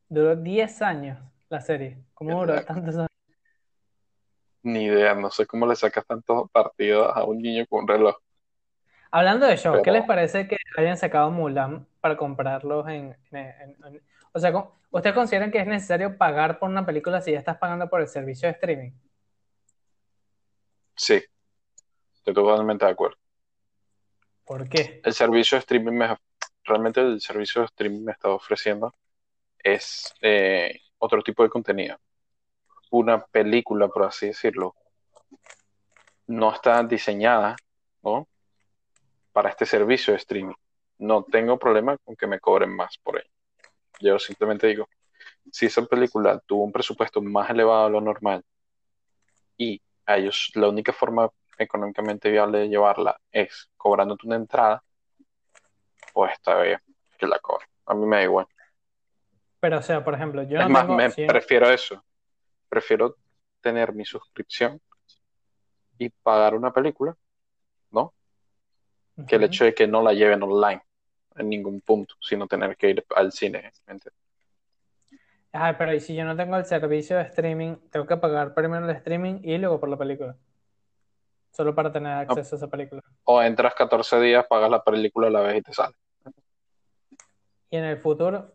[0.08, 1.98] Duró 10 años la serie.
[2.14, 3.08] ¿Cómo Qué duró tantos años?
[4.62, 8.16] Ni idea, no sé cómo le sacas tantos partidos a un niño con un reloj.
[9.10, 13.16] Hablando de shows, ¿qué Pero- les parece que hayan sacado Mulan para comprarlos en...
[13.32, 14.02] en- en- en-
[14.34, 14.52] o sea,
[14.90, 18.08] ¿ustedes consideran que es necesario pagar por una película si ya estás pagando por el
[18.08, 18.90] servicio de streaming?
[20.96, 21.22] Sí,
[22.14, 23.16] estoy totalmente de acuerdo.
[24.44, 25.00] ¿Por qué?
[25.04, 26.16] El servicio de streaming me,
[26.64, 28.94] realmente el servicio de streaming me está ofreciendo
[29.58, 31.96] es eh, otro tipo de contenido.
[32.90, 34.74] Una película, por así decirlo,
[36.26, 37.56] no está diseñada,
[38.02, 38.28] ¿no?
[39.32, 40.54] para este servicio de streaming.
[40.98, 43.33] No tengo problema con que me cobren más por ello.
[44.00, 44.88] Yo simplemente digo,
[45.50, 48.44] si esa película tuvo un presupuesto más elevado de lo normal
[49.56, 54.82] y a ellos la única forma económicamente viable de llevarla es cobrándote una entrada,
[56.12, 56.80] pues está bien
[57.18, 57.68] que la cobren.
[57.86, 58.46] A mí me da igual.
[59.60, 60.96] Pero, o sea, por ejemplo, yo es no más, tengo...
[60.96, 62.04] me prefiero eso.
[62.68, 63.16] Prefiero
[63.60, 64.80] tener mi suscripción
[65.96, 67.16] y pagar una película,
[67.90, 68.12] ¿no?
[69.28, 70.82] que el hecho de que no la lleven online
[71.36, 73.72] en ningún punto, sino tener que ir al cine.
[75.52, 78.88] Ajá, pero ¿y si yo no tengo el servicio de streaming, tengo que pagar primero
[78.88, 80.36] el streaming y luego por la película?
[81.52, 83.02] Solo para tener acceso a esa película.
[83.24, 85.94] O entras 14 días, pagas la película a la vez y te sale.
[87.70, 88.52] Y en el futuro,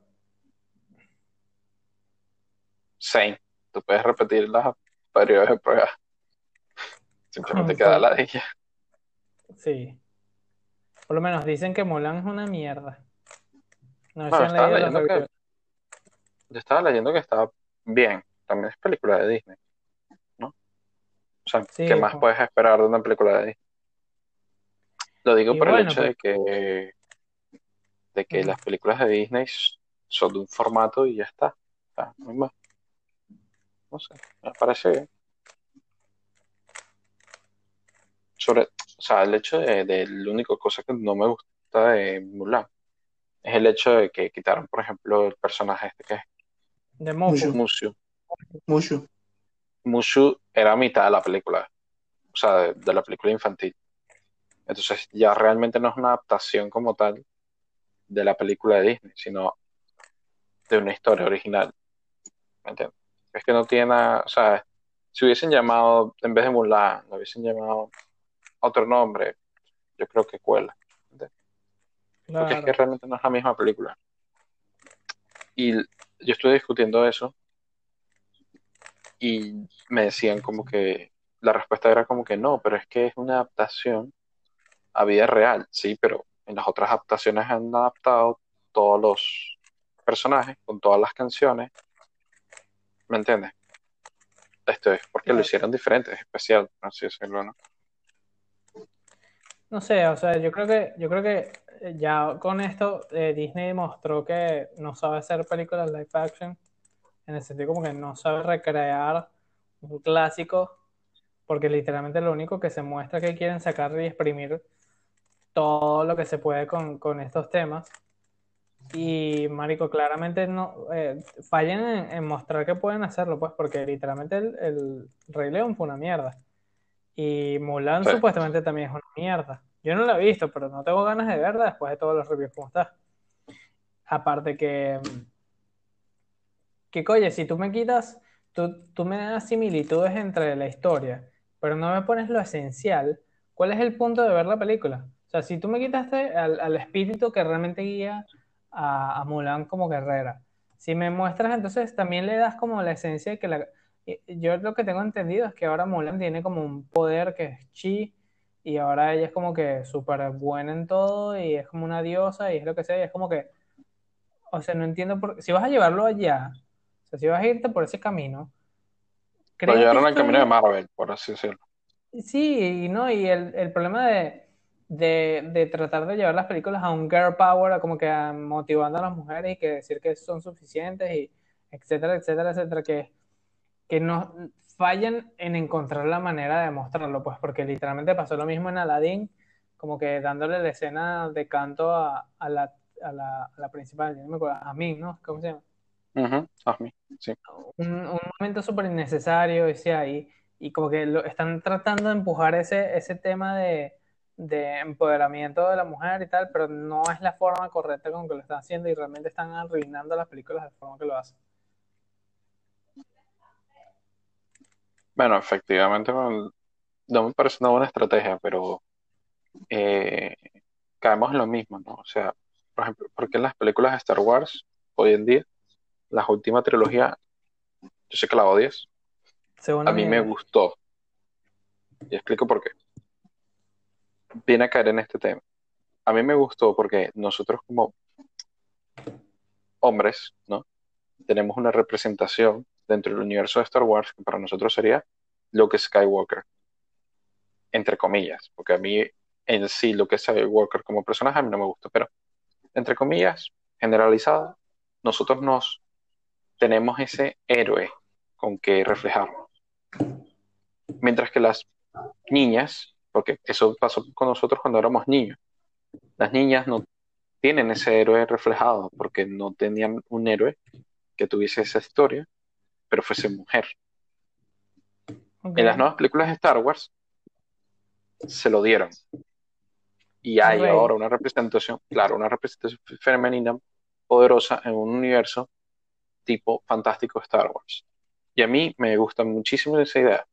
[2.99, 3.39] Same.
[3.71, 4.75] Tú puedes repetir los
[5.13, 5.89] periodos de prueba.
[7.29, 8.43] Simplemente queda la de ella.
[9.57, 9.97] sí.
[11.09, 12.99] Por lo menos dicen que Mulan es una mierda.
[14.13, 15.25] No Bueno, estaba leyendo que-.
[16.49, 17.51] Yo estaba leyendo que estaba
[17.83, 18.23] bien.
[18.45, 19.57] También es película de Disney.
[20.37, 20.49] ¿no?
[20.49, 23.55] O sea, Sí, ¿qué más como- puedes esperar de una película de Disney?
[25.23, 26.93] Lo digo Y por el hecho pues- de que,
[28.13, 29.47] de que las películas de Disney
[30.07, 31.55] son de un formato y ya está.
[31.95, 32.51] Hay más.
[33.89, 35.09] No sé, me parece bien.
[38.37, 38.69] Sobre,
[38.99, 42.67] o sea, el hecho de, de la única cosa que no me gusta de Mulan
[43.41, 46.21] es el hecho de que quitaron, por ejemplo, el personaje este que es
[46.99, 47.13] De.
[47.13, 47.53] Mucho.
[47.53, 47.95] Mushu.
[48.67, 49.05] Mucho.
[49.85, 51.71] Mushu era mitad de la película,
[52.33, 53.73] o sea, de, de la película infantil.
[54.67, 57.25] Entonces ya realmente no es una adaptación como tal
[58.05, 59.55] de la película de Disney, sino
[60.69, 61.71] de una historia original.
[62.65, 62.97] ¿Me entiendes?
[63.31, 64.65] Es que no tiene nada, o sea,
[65.13, 67.89] si hubiesen llamado, en vez de Mulan, lo hubiesen llamado
[68.59, 69.37] otro nombre,
[69.97, 70.75] yo creo que cuela.
[72.31, 73.97] Porque es que realmente no es la misma película.
[75.55, 75.83] Y yo
[76.19, 77.35] estuve discutiendo eso
[79.17, 83.13] y me decían como que la respuesta era como que no, pero es que es
[83.15, 84.13] una adaptación
[84.93, 88.39] a vida real, sí, pero en las otras adaptaciones han adaptado
[88.71, 89.57] todos los
[90.05, 91.71] personajes con todas las canciones,
[93.07, 93.51] ¿me entiendes?
[94.65, 97.55] Esto es porque lo hicieron diferente, es especial, por así decirlo, ¿no?
[99.69, 101.51] No sé, o sea, yo creo que, yo creo que
[101.81, 106.57] eh, ya con esto eh, Disney mostró que no sabe hacer películas live action,
[107.27, 109.29] en el sentido como que no sabe recrear
[109.81, 110.77] un clásico,
[111.45, 114.63] porque literalmente lo único que se muestra que quieren sacar y exprimir
[115.53, 117.89] todo lo que se puede con, con estos temas.
[118.93, 125.09] Y Marico, claramente no eh, fallan en, mostrar que pueden hacerlo, pues, porque literalmente el
[125.27, 126.39] Rey León fue una mierda.
[127.15, 128.11] Y Mulan Sí.
[128.11, 129.61] supuestamente también es una mierda.
[129.83, 132.27] Yo no la he visto, pero no tengo ganas de verla después de todos los
[132.27, 132.93] reviews como está.
[134.05, 134.99] Aparte que,
[136.91, 138.19] que coye, si tú me quitas,
[138.53, 143.19] tú, tú me das similitudes entre la historia, pero no me pones lo esencial,
[143.53, 145.05] ¿cuál es el punto de ver la película?
[145.27, 148.25] O sea, si tú me quitaste al, al espíritu que realmente guía
[148.71, 150.41] a, a Mulan como guerrera,
[150.77, 153.67] si me muestras entonces también le das como la esencia de que la...
[154.27, 157.71] Yo lo que tengo entendido es que ahora Mulan tiene como un poder que es
[157.73, 158.13] chi
[158.63, 162.53] y ahora ella es como que súper buena en todo y es como una diosa
[162.53, 163.47] y es lo que sea y es como que,
[164.51, 166.51] o sea, no entiendo por si vas a llevarlo allá,
[167.05, 168.51] o sea, si vas a irte por ese camino,
[169.61, 171.59] Lo llevaron al camino de Marvel, por así decirlo.
[172.23, 174.47] Sí, y no, y el, el problema de,
[174.87, 178.33] de, de tratar de llevar las películas a un girl power, a como que a
[178.33, 181.31] motivando a las mujeres y que decir que son suficientes y
[181.71, 183.11] etcétera, etcétera, etcétera, que,
[183.89, 184.33] que no
[184.77, 189.31] fallan en encontrar la manera de mostrarlo, pues porque literalmente pasó lo mismo en Aladdin,
[189.77, 192.73] como que dándole la escena de canto a, a la,
[193.03, 195.19] a la, a la principal, yo no me acuerdo, a mí, ¿no?
[195.25, 195.63] ¿Cómo se llama?
[196.65, 197.33] A mí, sí.
[197.77, 202.55] un, un momento súper innecesario ese ahí y como que lo, están tratando de empujar
[202.55, 203.93] ese, ese tema de,
[204.37, 208.35] de empoderamiento de la mujer y tal, pero no es la forma correcta con que
[208.35, 211.37] lo están haciendo y realmente están arruinando las películas de forma que lo hacen.
[215.19, 218.81] Bueno, efectivamente, no me parece una buena estrategia, pero
[219.69, 220.33] eh,
[220.97, 221.95] caemos en lo mismo, ¿no?
[221.95, 222.33] O sea,
[222.73, 225.45] por ejemplo, porque en las películas de Star Wars, hoy en día,
[226.09, 227.17] la última trilogía,
[227.81, 228.87] yo sé que la odias,
[229.59, 230.77] Según a mí me gustó.
[232.09, 232.69] Y explico por qué.
[234.45, 235.41] Viene a caer en este tema.
[236.05, 237.93] A mí me gustó porque nosotros como
[239.81, 240.65] hombres, ¿no?
[241.27, 245.05] Tenemos una representación dentro del universo de Star Wars que para nosotros sería
[245.51, 246.43] Luke Skywalker.
[247.71, 249.03] Entre comillas, porque a mí
[249.45, 252.09] en sí Luke Skywalker como personaje a mí no me gusta, pero
[252.73, 254.57] entre comillas, generalizado,
[255.03, 255.81] nosotros nos
[256.57, 257.89] tenemos ese héroe
[258.35, 259.49] con que reflejarnos.
[261.01, 261.67] Mientras que las
[262.29, 265.37] niñas, porque eso pasó con nosotros cuando éramos niños,
[266.17, 266.83] las niñas no
[267.39, 270.57] tienen ese héroe reflejado porque no tenían un héroe
[271.15, 272.27] que tuviese esa historia,
[272.89, 273.67] pero fuese mujer.
[275.43, 276.91] En las nuevas películas de Star Wars
[278.27, 278.89] se lo dieron.
[280.21, 283.57] Y hay ahora una representación, claro, una representación femenina
[284.05, 285.49] poderosa en un universo
[286.23, 287.85] tipo fantástico Star Wars.
[288.35, 290.27] Y a mí me gusta muchísimo esa idea.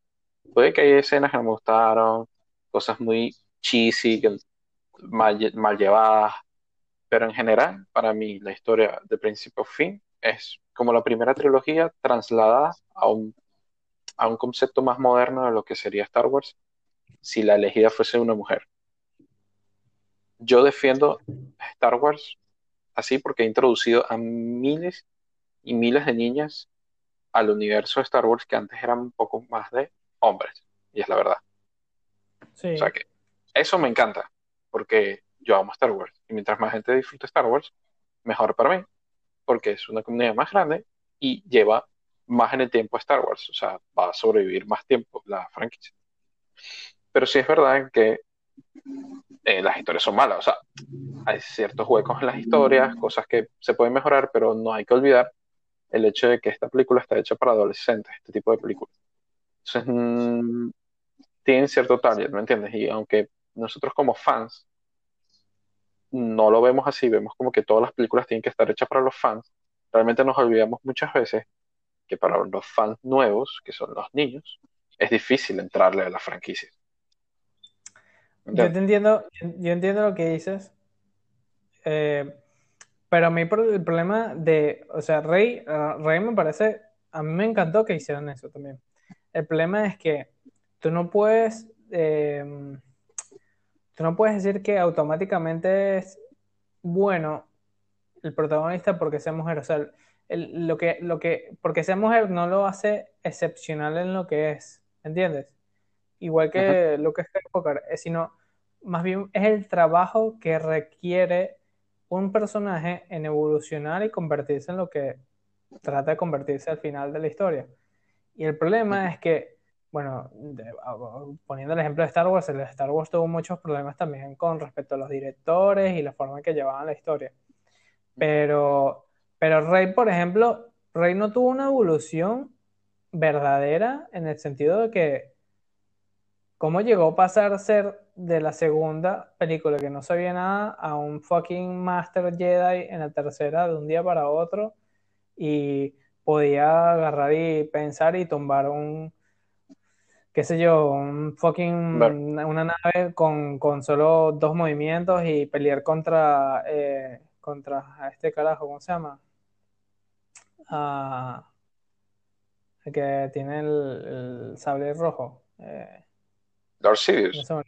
[0.53, 2.27] Puede que haya escenas que no me gustaron,
[2.71, 4.37] cosas muy cheesy, que
[5.03, 6.35] mal, mal llevadas,
[7.09, 11.35] pero en general, para mí, la historia de principio a fin es como la primera
[11.35, 13.35] trilogía trasladada a un,
[14.17, 16.57] a un concepto más moderno de lo que sería Star Wars
[17.21, 18.69] si la elegida fuese una mujer.
[20.39, 21.19] Yo defiendo
[21.73, 22.39] Star Wars
[22.95, 25.07] así porque ha introducido a miles
[25.63, 26.69] y miles de niñas
[27.33, 31.09] al universo de Star Wars que antes eran un poco más de hombres, y es
[31.09, 31.37] la verdad.
[32.55, 32.75] Sí.
[32.75, 33.07] O sea que
[33.53, 34.31] eso me encanta,
[34.71, 36.13] porque yo amo Star Wars.
[36.29, 37.73] Y mientras más gente disfrute Star Wars,
[38.25, 38.85] mejor para mí,
[39.47, 40.85] porque es una comunidad más grande
[41.19, 41.87] y lleva
[42.27, 43.49] más en el tiempo Star Wars.
[43.49, 45.95] O sea, va a sobrevivir más tiempo la franquicia.
[47.13, 48.21] Pero sí es verdad que
[49.45, 50.39] eh, las historias son malas.
[50.39, 50.57] O sea,
[51.25, 54.95] hay ciertos huecos en las historias, cosas que se pueden mejorar, pero no hay que
[54.95, 55.33] olvidar
[55.91, 58.95] el hecho de que esta película está hecha para adolescentes, este tipo de películas.
[59.65, 60.71] Entonces, mm,
[61.45, 62.75] tienen cierto target, ¿me entiendes?
[62.75, 64.67] Y aunque nosotros como fans
[66.17, 69.03] no lo vemos así, vemos como que todas las películas tienen que estar hechas para
[69.03, 69.53] los fans,
[69.93, 71.45] realmente nos olvidamos muchas veces
[72.07, 74.61] que para los fans nuevos, que son los niños,
[74.99, 76.69] es difícil entrarle a la franquicia.
[78.45, 79.25] ¿Me Yo te entiendo,
[79.59, 80.73] yo entiendo lo que dices,
[81.85, 82.35] eh,
[83.09, 86.81] pero a mí el problema de, o sea, Rey, ah, Rey me parece,
[87.13, 88.81] a mí me encantó que hicieran eso también.
[89.33, 90.31] El problema es que
[90.79, 92.45] tú no puedes, eh,
[93.97, 96.21] tú no puedes decir que automáticamente es
[96.83, 97.47] bueno
[98.23, 99.59] el protagonista porque sea mujer.
[99.59, 99.91] O sea,
[100.29, 104.53] el- lo que, lo que, porque sea mujer no lo hace excepcional en lo que
[104.53, 105.55] es, ¿entiendes?
[106.21, 108.33] Igual que lo que es Skywalker, sino
[108.83, 111.59] más bien es el trabajo que requiere
[112.09, 115.17] un personaje en evolucionar y convertirse en lo que
[115.83, 117.67] trata de convertirse al final de la historia.
[118.35, 119.56] Y el problema es que,
[119.97, 120.75] bueno, de-
[121.47, 124.95] poniendo el ejemplo de Star Wars, el Star Wars tuvo muchos problemas también con respecto
[124.95, 127.33] a los directores y la forma en que llevaban la historia.
[128.15, 129.07] Pero,
[129.39, 132.55] pero Rey, por ejemplo, Rey no tuvo una evolución
[133.11, 135.33] verdadera en el sentido de que
[136.59, 140.95] cómo llegó a pasar a ser de la segunda película que no sabía nada a
[140.95, 144.75] un fucking Master Jedi en la tercera de un día para otro
[145.37, 149.15] y podía agarrar y pensar y tumbar un,
[150.37, 156.63] qué sé yo, un fucking, una nave con, con solo dos movimientos y pelear contra,
[156.69, 159.19] eh, contra este carajo, ¿cómo se llama?
[160.69, 161.49] Ah,
[162.85, 165.41] el que tiene el, el sable rojo.
[165.59, 166.05] Eh,
[166.81, 167.51] Darth no Sidious.
[167.51, 167.65] olvidó.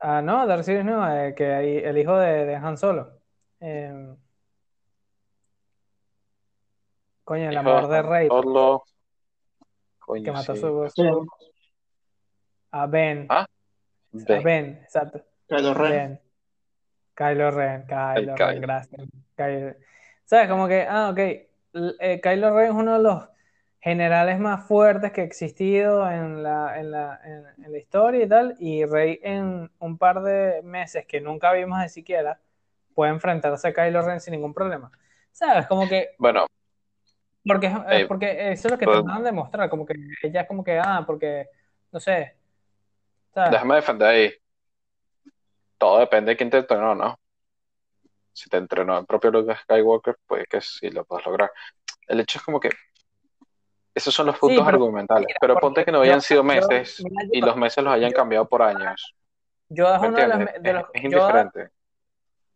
[0.00, 3.10] Ah, no, Darth Sidious no, eh, que hay- el hijo de, de Han Solo.
[3.60, 4.16] Eh,
[7.24, 8.28] coño, el amor de Rey,
[10.14, 10.60] Que mató a sí.
[10.60, 11.26] su, su-
[12.70, 13.46] a Ben, Ah, a
[14.12, 14.42] Ben.
[14.42, 15.22] Ben, exacto.
[15.48, 15.90] Kylo Ren.
[15.90, 16.20] Ben.
[17.14, 19.00] Kylo Ren, Kylo Ren, gracias.
[19.36, 19.76] Kylo-
[20.24, 20.48] ¿Sabes?
[20.48, 23.28] Como que, ah, ok, eh, Kylo Ren es uno de los
[23.80, 28.28] generales más fuertes que ha existido en la, en la, en, en la historia y
[28.28, 32.40] tal, y Rey en un par de meses que nunca vimos ni siquiera,
[32.94, 34.90] puede enfrentarse a Kylo Ren sin ningún problema.
[35.30, 35.66] ¿Sabes?
[35.66, 36.46] Como que, Bueno,
[37.46, 40.48] porque, eh, porque eso es lo que pues- tratan de mostrar, como que ella es
[40.48, 41.48] como que, ah, porque,
[41.92, 42.36] no sé,
[43.32, 43.50] ¿sabes?
[43.52, 44.34] déjame defender ahí.
[45.78, 47.18] Todo depende de quién te entrenó, ¿no?
[48.32, 51.50] Si te entrenó el propio Luke Skywalker, puede que sí lo puedas lograr.
[52.06, 52.70] El hecho es como que
[53.94, 55.26] esos son los puntos pero- argumentales.
[55.26, 57.82] Mira, Pero ponte que no yo- hayan sido yo- meses mira, yo- y los meses
[57.82, 59.14] los hayan cambiado por años.
[59.68, 61.70] Yoda es ¿Me uno de Es, los- es Yoda- indiferente.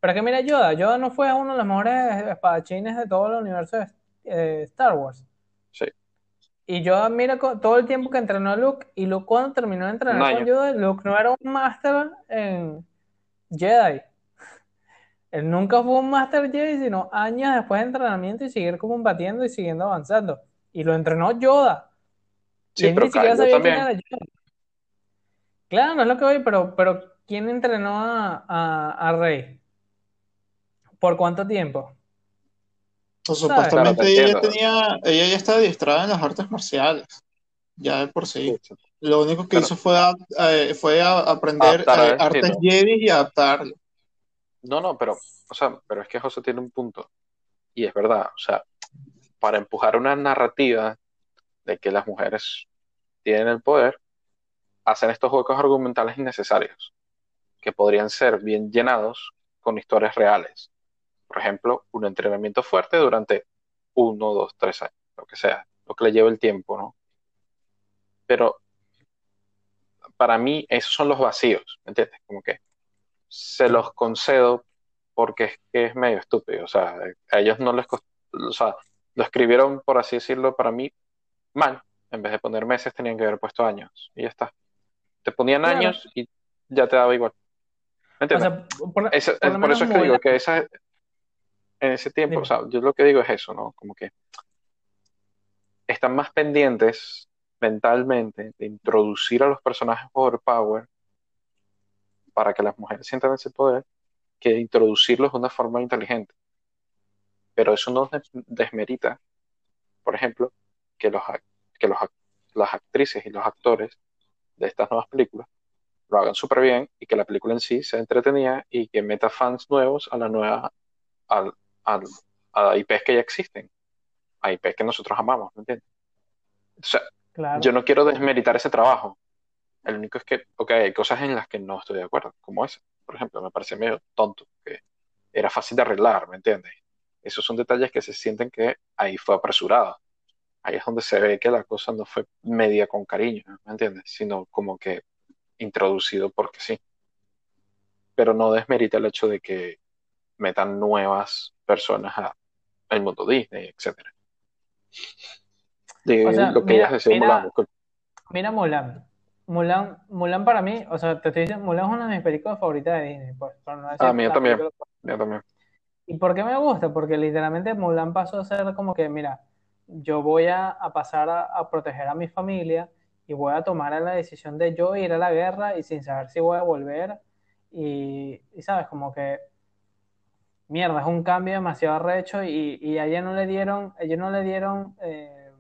[0.00, 3.42] pero que mira, Yoda, Yoda no fue uno de los mejores espadachines de todo el
[3.42, 3.87] universo de
[4.31, 5.25] eh, Star Wars.
[5.71, 5.87] Sí.
[6.66, 9.87] Y Yoda mira co- todo el tiempo que entrenó a Luke, y Luke cuando terminó
[9.87, 10.47] de entrenar con.
[10.47, 12.87] Yoda, Luke no era un máster en
[13.51, 14.01] Jedi.
[15.33, 19.49] Él nunca fue un máster Jedi, sino años después de entrenamiento y seguir combatiendo y
[19.49, 20.40] siguiendo avanzando.
[20.73, 21.90] Y lo entrenó Yoda.
[22.77, 23.87] Y Sí, él pero ni siquiera Kylo sabía quién también.
[23.88, 24.27] era Yoda.
[25.69, 29.61] Claro, no es lo que voy, pero, pero ¿quién entrenó a, a, a Rey?
[30.99, 31.97] ¿Por cuánto tiempo?
[33.24, 34.40] Pues, supuestamente Claro, ella ya entiendo.
[34.40, 37.06] tenía, ella ya está adiestrada en las artes marciales,
[37.76, 38.56] ya de por sí.
[39.00, 43.74] Lo único que hizo fue, a- eh, fue a aprender eh, artes y adaptarlo.
[44.62, 45.16] No, no, pero,
[45.48, 47.11] o sea, pero es que José tiene un punto.
[47.74, 48.62] Y es verdad, o sea,
[49.38, 50.96] para empujar una narrativa
[51.64, 52.66] de que las mujeres
[53.22, 53.98] tienen el poder,
[54.85, 56.92] hacen estos huecos argumentales innecesarios,
[57.61, 60.70] que podrían ser bien llenados con historias reales.
[61.31, 63.47] Por ejemplo, un entrenamiento fuerte durante
[63.95, 66.97] uno, dos, tres años, lo que sea, lo que le lleve el tiempo, ¿no?
[68.27, 68.61] Pero
[70.16, 72.19] para mí esos son los vacíos, ¿me entiendes?
[72.27, 72.59] Como que
[73.29, 74.64] se los concedo
[75.14, 76.99] porque es que es medio estúpido, o sea,
[77.31, 78.75] a ellos no les costó, o sea,
[79.14, 80.93] lo escribieron, por así decirlo, para mí
[81.55, 84.53] mal, en vez de poner meses tenían que haber puesto años, y ya está.
[85.23, 85.79] Te ponían Claro.
[85.79, 86.29] años y
[86.69, 87.31] ya te daba igual.
[88.19, 88.49] ¿Me O entiendes?
[88.69, 90.66] sea, por, Eso- por lo por menos eso es que digo que esa,
[91.81, 92.43] en ese tiempo, Dime.
[92.43, 93.73] o sea, yo lo que digo es eso, ¿no?
[93.73, 94.11] Como que
[95.87, 97.29] están más pendientes
[97.61, 100.87] mentalmente de introducir a los personajes overpower
[102.33, 103.85] para que las mujeres sientan ese poder
[104.38, 106.35] que de introducirlos de una forma inteligente.
[107.55, 109.21] Pero eso no des- desmerita,
[110.03, 110.53] por ejemplo,
[110.97, 111.23] que, los,
[111.79, 111.99] que los,
[112.55, 113.99] las actrices y los actores
[114.57, 115.47] de estas nuevas películas
[116.09, 119.31] lo hagan súper bien y que la película en sí sea entretenida y que meta
[119.31, 120.73] fans nuevos a la nueva,
[121.29, 121.53] al,
[121.94, 122.05] al-
[122.53, 123.70] a IPs que ya existen,
[124.40, 125.85] a IPs que nosotros amamos, ¿me entiendes?
[126.79, 127.00] O sea,
[127.33, 127.61] claro.
[127.61, 129.18] yo no quiero desmeritar ese trabajo.
[129.85, 132.64] El único es que, ok, hay cosas en las que no estoy de acuerdo, como
[132.64, 134.81] esa, por ejemplo, me parece medio tonto, que
[135.33, 136.72] era fácil de arreglar, ¿me entiendes?
[137.22, 139.98] Esos son detalles que se sienten que ahí fue apresurado.
[140.62, 144.05] Ahí es donde se ve que la cosa no fue media con cariño, ¿me entiendes?
[144.07, 145.03] Sino como que
[145.59, 146.79] introducido porque sí.
[148.14, 149.79] Pero no desmerita el hecho de que
[150.40, 152.35] metan nuevas personas a-
[152.88, 154.11] al mundo Disney, etcétera.
[156.05, 157.53] De O sea, lo que mira- ellas decían mira- Mulan.
[158.31, 159.07] Mira Mulan.
[159.46, 162.59] Mulan, Mulan para mí, o sea, te estoy diciendo, Mulan es una de mis películas
[162.59, 164.57] favoritas de Disney, por, por no decir Ah, mía también.
[164.59, 165.42] película Yo también.
[166.07, 166.92] ¿Y por qué me gusta?
[166.92, 169.40] Porque literalmente Mulan pasó a ser como que, mira,
[169.87, 172.88] yo voy a, a pasar a, a proteger a mi familia
[173.26, 176.29] y voy a tomar la decisión de yo ir a la guerra y sin saber
[176.29, 177.20] si voy a volver.
[177.72, 179.38] Y, y sabes, como que,
[180.70, 184.16] mierda, es un cambio demasiado arrecho y, y a ella no le dieron, a ella
[184.16, 185.50] no le dieron eh,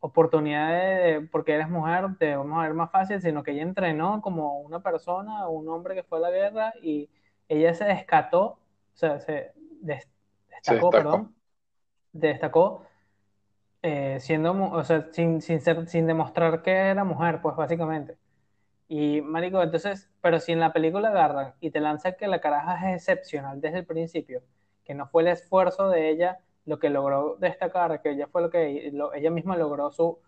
[0.00, 3.62] oportunidad de, de- porque eres mujer, te vamos a ver más fácil, sino que ella
[3.62, 7.08] entrenó como una persona, un hombre que fue a la guerra y
[7.48, 8.58] ella se descató, o
[8.96, 10.08] sea, se des-
[10.62, 11.20] Se destacó, destacó.
[11.20, 11.34] perdón,
[12.12, 12.86] destacó
[13.82, 18.18] eh, siendo, o sea, sin, sin ser, sin demostrar que era mujer, pues básicamente.
[18.92, 22.92] Y, marico, entonces, pero si en la película agarran y te lanzan que la caraja
[22.92, 24.42] es excepcional desde el principio,
[24.84, 28.50] que no fue el esfuerzo de ella lo que logró destacar, que ella fue lo
[28.50, 30.18] que ella misma logró su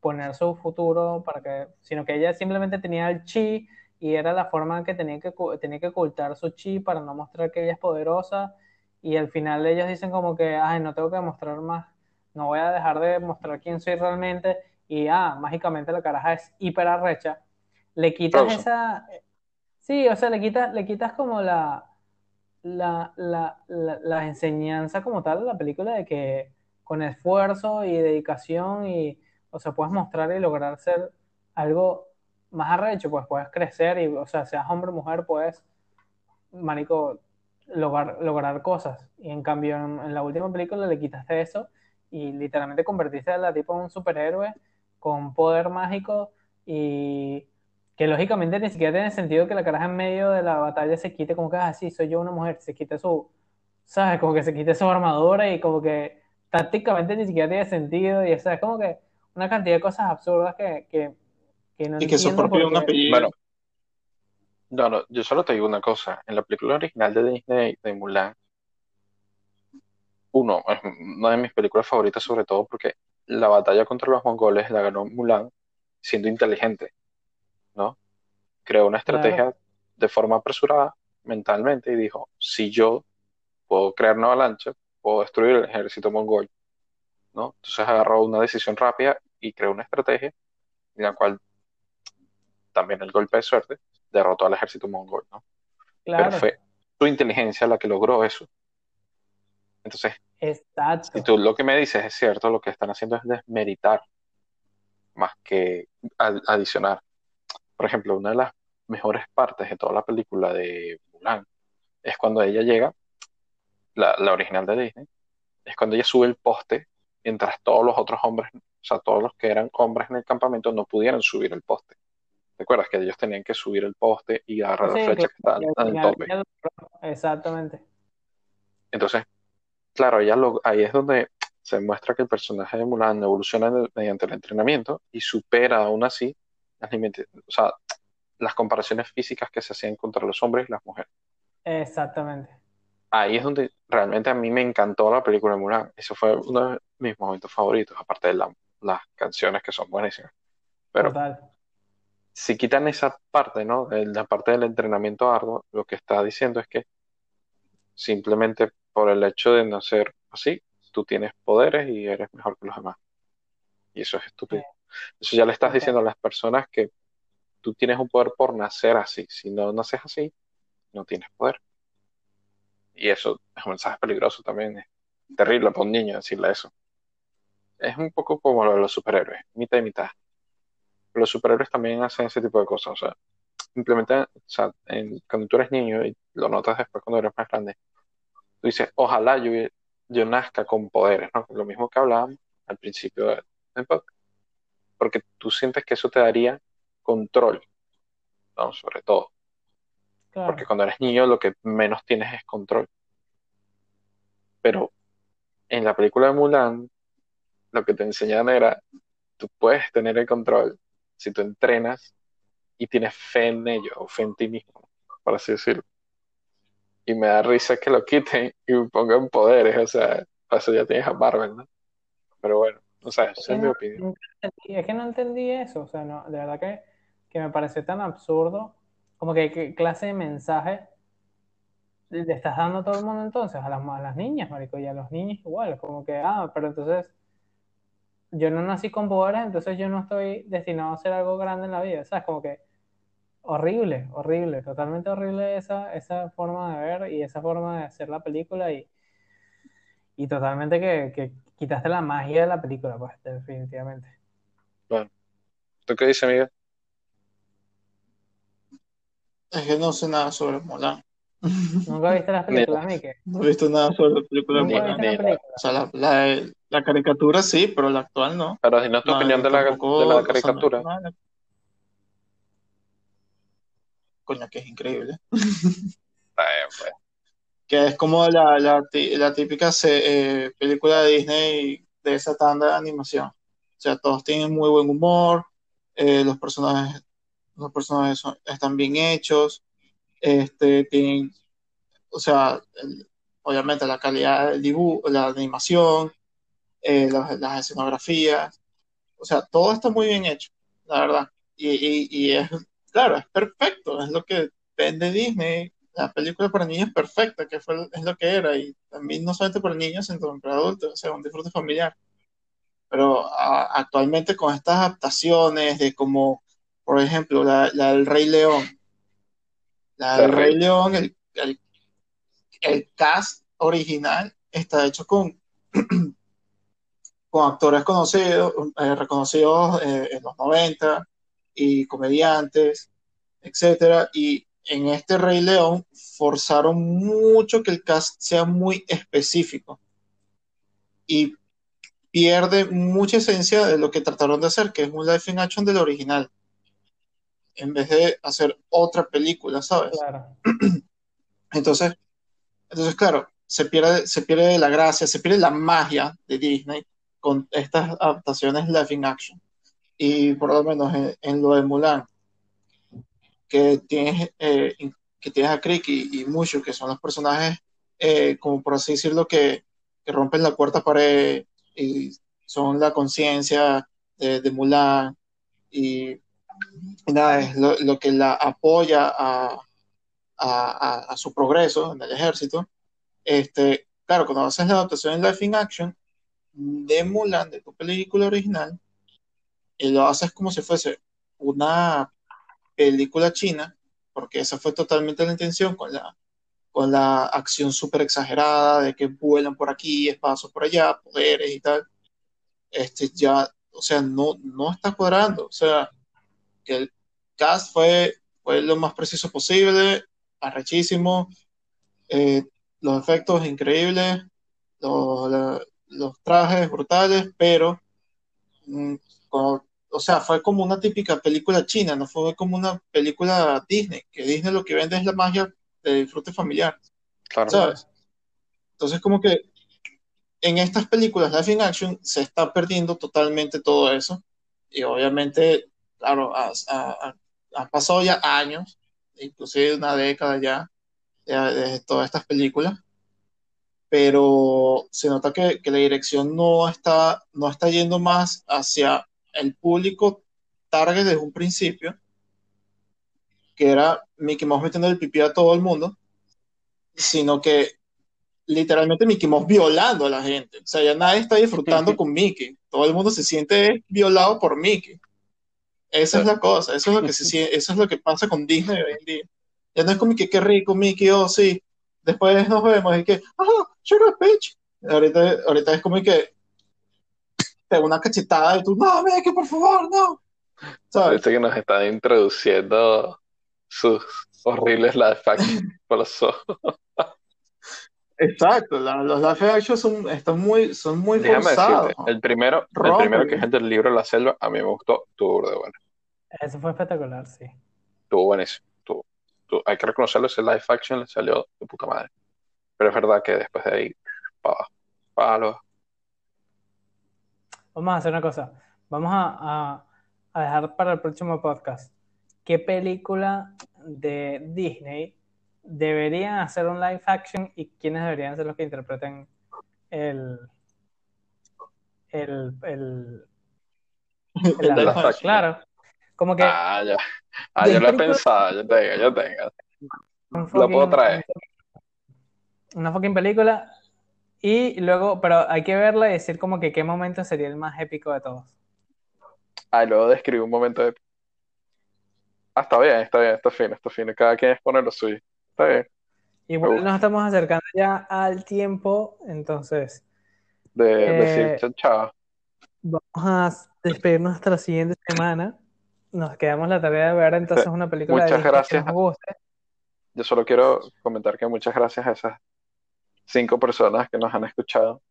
[0.00, 4.44] poner su futuro para que, sino que ella simplemente tenía el chi y era la
[4.46, 7.78] forma que tenía que tenía que ocultar su chi para no mostrar que ella es
[7.80, 8.54] poderosa.
[9.02, 11.86] Y al final ellos dicen como que, ay, no tengo que demostrar más,
[12.34, 16.54] no voy a dejar de mostrar quién soy realmente y ah, mágicamente la caraja es
[16.58, 17.40] hiper arrecha,
[17.94, 19.06] le quitas esa,
[19.80, 21.86] sí, o sea, le quitas, le quitas como la,
[22.62, 26.52] la, la, la, la enseñanza como tal de la película de que
[26.84, 31.12] con esfuerzo y dedicación y, o sea, puedes mostrar y lograr ser
[31.54, 32.08] algo
[32.50, 35.64] más arrecho, pues puedes crecer y, o sea, seas hombre o mujer, puedes,
[36.52, 37.20] marico,
[37.66, 39.08] lograr, lograr cosas.
[39.18, 41.68] Y en cambio, en, en la última película le quitaste eso
[42.10, 44.54] y literalmente convertiste a la tipo en un superhéroe
[44.98, 46.32] con poder mágico
[46.66, 47.46] y
[47.96, 51.12] que lógicamente ni siquiera tiene sentido que la caraja en medio de la batalla se
[51.14, 53.30] quite como que así, soy yo una mujer, se quite su,
[53.84, 54.18] ¿sabes?
[54.20, 56.20] Como que se quite su armadura y como que
[56.50, 58.98] tácticamente ni siquiera tiene sentido y o sea, es como que
[59.34, 61.12] una cantidad de cosas absurdas que, que,
[61.78, 63.10] que no Y que un porque- apellido.
[63.10, 63.30] Bueno,
[64.70, 66.20] no, no, yo solo te digo una cosa.
[66.26, 68.34] En la película original de Disney de Mulan,
[70.32, 70.80] uno, es
[71.18, 72.94] una de mis películas favoritas, sobre todo porque
[73.26, 75.48] la batalla contra los mongoles la ganó Mulan
[76.00, 76.90] siendo inteligente,
[77.74, 77.98] ¿no?
[78.64, 79.54] creó una estrategia
[79.96, 83.04] de forma apresurada mentalmente y dijo, si yo
[83.68, 86.50] puedo crear una avalancha, puedo destruir el ejército mongol,
[87.34, 87.54] ¿no?
[87.56, 90.32] Entonces agarró una decisión rápida y creó una estrategia
[90.96, 91.38] en la cual
[92.72, 93.78] también el golpe de suerte
[94.10, 95.44] derrotó al ejército mongol, ¿no?
[96.04, 96.58] Pero fue
[96.98, 98.46] su inteligencia la que logró eso.
[99.82, 101.10] Entonces, Exacto.
[101.12, 104.02] si tú lo que me dices es cierto, lo que están haciendo es desmeritar
[105.14, 105.88] más que
[106.46, 107.00] adicionar.
[107.76, 108.52] Por ejemplo, una de las
[108.88, 111.44] mejores partes de toda la película de Mulan
[112.02, 112.92] es cuando ella llega,
[113.94, 115.06] la, la original de Disney,
[115.64, 116.88] es cuando ella sube el poste
[117.24, 120.70] mientras todos los otros hombres, o sea, todos los que eran hombres en el campamento
[120.72, 121.96] no pudieran subir el poste.
[122.58, 125.96] ¿Recuerdas que ellos tenían que subir el poste y agarrar la flecha que estaban en
[125.96, 126.26] el tope?
[127.02, 127.80] Exactamente.
[128.92, 129.24] Entonces,
[129.92, 130.18] claro,
[130.62, 131.28] ahí es donde
[131.62, 136.36] se muestra que el personaje de Mulan evoluciona mediante el entrenamiento y supera aún así
[136.90, 137.72] las, o sea,
[138.38, 141.10] las comparaciones físicas que se hacían contra los hombres y las mujeres.
[141.64, 142.50] Exactamente.
[143.10, 145.92] Ahí es donde realmente a mí me encantó la película de Mulan.
[145.96, 150.32] Eso fue uno de mis momentos favoritos, aparte de las canciones que son buenísimas.
[150.90, 151.54] Pero Total
[152.34, 153.88] si quitan esa parte, ¿no?
[153.90, 156.84] La parte del entrenamiento arduo, lo que está diciendo es que
[157.94, 160.60] simplemente por el hecho de no ser así,
[160.90, 162.96] tú tienes poderes y eres mejor que los demás.
[163.94, 164.64] Y eso es estúpido.
[165.20, 166.90] Eso ya le estás diciendo a las personas que
[167.60, 169.26] tú tienes un poder por nacer así.
[169.28, 170.32] Si no naces así,
[170.92, 171.60] no tienes poder.
[172.94, 174.78] Y eso es un mensaje peligroso también.
[174.78, 174.86] Es
[175.36, 176.72] terrible para un niño decirle eso.
[177.78, 180.08] Es un poco como lo de los superhéroes, mitad y mitad
[181.14, 182.92] los superhéroes también hacen ese tipo de cosas.
[182.92, 183.16] O sea,
[183.74, 184.72] implementan, o sea,
[185.28, 187.76] cuando tú eres niño y lo notas después cuando eres más grande,
[188.60, 189.52] tú dices, ojalá yo,
[190.08, 191.46] yo nazca con poderes, ¿no?
[191.50, 194.13] Lo mismo que hablábamos al principio del podcast.
[194.96, 196.60] Porque tú sientes que eso te daría
[197.02, 197.62] control,
[198.56, 198.72] ¿no?
[198.72, 199.30] Sobre todo.
[200.32, 202.88] Porque cuando eres niño lo que menos tienes es control.
[204.60, 204.92] Pero
[205.68, 206.90] en la película de Mulan,
[207.70, 208.80] lo que te enseñan era,
[209.36, 210.78] tú puedes tener el control
[211.16, 212.14] si tú entrenas
[212.78, 214.88] y tienes fe en ello, o fe en ti mismo,
[215.22, 215.82] por así decirlo.
[217.06, 220.72] Y me da risa que lo quiten y me pongan poderes, o sea, para eso
[220.72, 221.68] ya tienes a Marvel, ¿no?
[222.40, 224.14] Pero bueno, o sea, esa es, mi opinión.
[224.68, 226.82] Es que no entendí eso, o sea, no, de verdad que,
[227.28, 228.74] que me parece tan absurdo,
[229.18, 230.88] como que qué clase de mensaje
[232.10, 234.86] le estás dando a todo el mundo entonces, a las, a las niñas, marico, y
[234.86, 237.06] a los niños igual, como que, ah, pero entonces
[238.30, 241.72] yo no nací con poderes, entonces yo no estoy destinado a hacer algo grande en
[241.72, 242.24] la vida, ¿sabes?
[242.24, 242.60] Como que
[243.42, 248.20] horrible, horrible, totalmente horrible esa, esa forma de ver y esa forma de hacer la
[248.20, 248.88] película y,
[250.16, 251.32] y totalmente que,
[251.64, 254.06] quitaste la magia de la película, pues, definitivamente.
[254.88, 255.10] Bueno,
[255.86, 256.50] ¿tú qué dices, Miguel?
[259.50, 261.02] Es que no sé nada sobre Mulan.
[261.88, 263.16] ¿Nunca viste las películas, Mike?
[263.24, 265.00] No he visto nada sobre la película de Mulan.
[265.00, 268.58] O sea, la, la caricatura sí, pero la actual no.
[268.60, 270.82] Pero si no es tu opinión de la, de la caricatura.
[274.24, 275.16] Coño, que es increíble.
[277.66, 282.74] Que es como la, la, la típica eh, película de Disney de esa tanda de
[282.74, 283.26] animación.
[283.26, 283.34] O
[283.78, 285.46] sea, todos tienen muy buen humor,
[285.94, 287.02] eh, los personajes,
[287.56, 289.62] los personajes están bien hechos,
[290.20, 291.32] este, tienen,
[292.10, 292.60] o sea,
[293.42, 296.12] obviamente la calidad del dibujo, la animación,
[296.82, 298.60] eh, las, escenografías,
[299.18, 300.50] o sea, todo está muy bien hecho,
[300.86, 301.30] la verdad.
[301.56, 302.48] Y, es,
[302.90, 305.72] claro, es perfecto, es lo que vende Disney.
[305.94, 309.32] La película para niños es perfecta, que fue, es lo que era, y también no
[309.32, 311.96] solamente para niños, sino para adultos, o sea, un disfrute familiar.
[312.88, 316.42] Pero actualmente con estas adaptaciones de como,
[316.84, 318.78] por ejemplo, la, del Rey León,
[319.96, 321.60] la del Rey León, el, el,
[322.60, 325.40] el cast original está hecho con
[327.34, 331.04] con actores conocidos, eh, reconocidos eh, en los 90
[331.52, 332.92] y comediantes,
[333.40, 335.84] etcétera, y en este Rey León
[336.16, 339.80] forzaron mucho que el cast sea muy específico
[341.06, 341.34] y
[342.10, 345.64] pierde mucha esencia de lo que trataron de hacer, que es un live in action
[345.64, 346.30] del original,
[347.56, 349.98] en vez de hacer otra película, ¿sabes?
[351.52, 351.94] Entonces,
[352.68, 356.84] entonces claro, se pierde, se pierde la gracia, se pierde la magia de Disney
[357.20, 359.40] con estas adaptaciones live in action.
[359.96, 360.92] Y por lo menos
[361.22, 362.04] en, lo de Mulan,
[363.54, 364.74] que tienes, eh,
[365.20, 367.56] que tienes a Crick y, y que son los personajes,
[368.00, 369.64] eh, como por así decirlo, que,
[370.04, 371.46] que, rompen la cuarta pared
[371.76, 372.10] y
[372.44, 375.16] son la conciencia de, de, Mulan.
[375.70, 376.20] Y
[377.06, 379.58] nada, es lo, lo que la apoya a, a,
[380.38, 382.68] a, a su progreso en el ejército.
[383.24, 385.96] Este, claro, cuando haces la adaptación en live in action
[386.52, 388.80] de Mulan, de tu película original,
[389.78, 391.00] y lo haces como si fuese
[391.38, 392.12] una
[392.74, 393.76] película china,
[394.12, 396.16] porque esa fue totalmente la intención con la,
[396.72, 401.60] con la acción súper exagerada de que vuelan por aquí, espacios por allá, poderes y
[401.60, 401.86] tal.
[402.70, 405.46] Este ya, o sea, no, no está cuadrando.
[405.46, 405.90] O sea,
[406.64, 406.92] que el
[407.36, 410.04] cast fue, fue lo más preciso posible,
[410.40, 411.28] arrechísimo,
[412.08, 412.44] eh,
[412.80, 414.22] los efectos increíbles,
[414.80, 417.80] los, trajes brutales, pero
[418.66, 418.96] mm,
[419.28, 419.64] como-
[419.96, 424.24] o sea, fue como una típica película china, no fue como una película Disney, que
[424.24, 425.52] Disney lo que vende es la magia
[425.84, 426.76] de disfrute familiar,
[427.28, 427.48] Claro.
[427.50, 427.86] ¿sabes?
[428.72, 429.40] Entonces como que
[430.40, 434.22] en estas películas live in action se está perdiendo totalmente todo eso
[434.68, 435.66] y obviamente,
[435.98, 437.16] claro, ha- ha- ha-
[437.54, 438.76] han pasado ya años,
[439.16, 440.70] inclusive una década ya
[441.24, 442.74] de, de todas estas películas,
[443.88, 449.54] pero se nota que, que la dirección no está, no está yendo más hacia el
[449.54, 450.22] público
[450.70, 451.96] target desde un principio,
[453.54, 455.96] que era Mickey Mouse metiendo el pipí a todo el mundo,
[456.94, 457.72] sino que
[458.46, 460.58] literalmente Mickey Mouse violando a la gente.
[460.58, 462.56] O sea, ya nadie está disfrutando con Mickey.
[462.68, 465.00] Todo el mundo se siente violado por Mickey.
[465.90, 468.26] Esa es la cosa, eso es lo que se sie- eso es lo que pasa
[468.28, 469.22] con Disney hoy en día.
[469.76, 471.62] Ya no es como que qué rico Mickey, oh sí.
[472.02, 474.56] Después nos vemos y que, ah, sugar bitch.
[474.88, 476.34] Ahorita, ahorita es como que
[477.78, 480.20] te una cachetada y tú, no, Mickey, por favor, no.
[480.88, 481.08] ¿Sabes?
[481.20, 483.20] Parece que nos están introduciendo
[483.68, 484.04] sus
[484.44, 486.58] horribles live action por los ojos.
[488.16, 491.88] Exacto, la- los live action son, están muy, son muy Déjame forzados.
[491.88, 494.64] decirte, el primero, el primero que es el del libro La Selva, a mí me
[494.68, 495.72] gustó, estuvo de bueno,
[496.40, 497.44] Eso fue espectacular, sí.
[498.04, 498.64] estuvo buenísimo.
[498.78, 499.04] estuvo-
[499.42, 502.08] estuvo- hay que reconocerlo, ese live action le salió de puta madre.
[502.76, 503.92] Pero es verdad que después de ahí,
[504.40, 504.54] pa,
[505.14, 505.60] palo.
[507.74, 508.52] Vamos a hacer una cosa.
[508.88, 509.84] Vamos a, a-
[510.32, 511.92] a dejar para el próximo podcast.
[512.44, 513.54] ¿Qué película
[513.84, 515.16] de Disney
[515.62, 519.26] deberían hacer un live action y quiénes deberían ser los que interpreten
[519.90, 520.38] el,
[522.10, 523.24] el, el,
[524.60, 525.14] el El?
[525.20, 525.58] Claro.
[526.16, 526.96] Como que Ah, ya.
[527.54, 529.52] Ah, yo lo he pensado, yo tengo, yo tengo.
[530.52, 531.24] Lo puedo traer.
[532.76, 533.70] Una fucking película
[534.46, 537.80] y luego, pero hay que verla y decir como que qué momento sería el más
[537.80, 538.44] épico de todos.
[539.70, 540.94] Ah, luego describo un momento de...
[542.54, 544.14] Ah, está bien, está bien, está fino, está fino.
[544.14, 545.18] Cada quien expone lo suyo.
[545.50, 545.88] Está bien.
[546.46, 550.04] Igual nos estamos acercando ya al tiempo, entonces
[550.74, 552.12] De Eh, decir chao, chao.
[552.82, 553.50] vamos a
[553.82, 555.58] despedirnos hasta la siguiente semana.
[556.12, 558.84] Nos quedamos la tarea de ver entonces una película de Muchas que gracias.
[558.84, 559.36] nos guste.
[560.12, 562.38] Yo solo quiero comentar que muchas gracias a esas
[563.24, 565.02] cinco personas que nos han escuchado.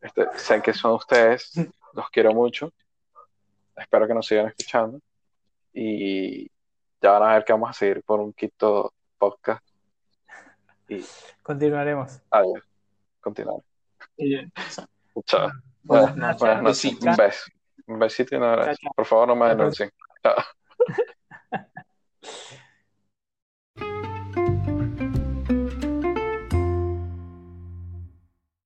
[0.00, 1.52] Este, sé que son ustedes,
[1.92, 2.72] los quiero mucho.
[3.76, 5.00] Espero que nos sigan escuchando.
[5.72, 6.50] Y
[7.00, 9.64] ya van a ver que vamos a seguir por un quinto podcast.
[10.88, 11.04] Y
[11.42, 12.20] Continuaremos.
[12.30, 12.62] adiós.
[14.68, 14.88] Sea,
[15.24, 15.50] Chao.
[15.82, 16.40] buenas Buenas noches.
[16.40, 16.98] Buenas noches.
[17.02, 17.44] Un beso.
[17.86, 18.78] Un besito y un abrazo.
[18.94, 19.90] Por favor, no me denuncien.
[20.22, 20.36] Chao.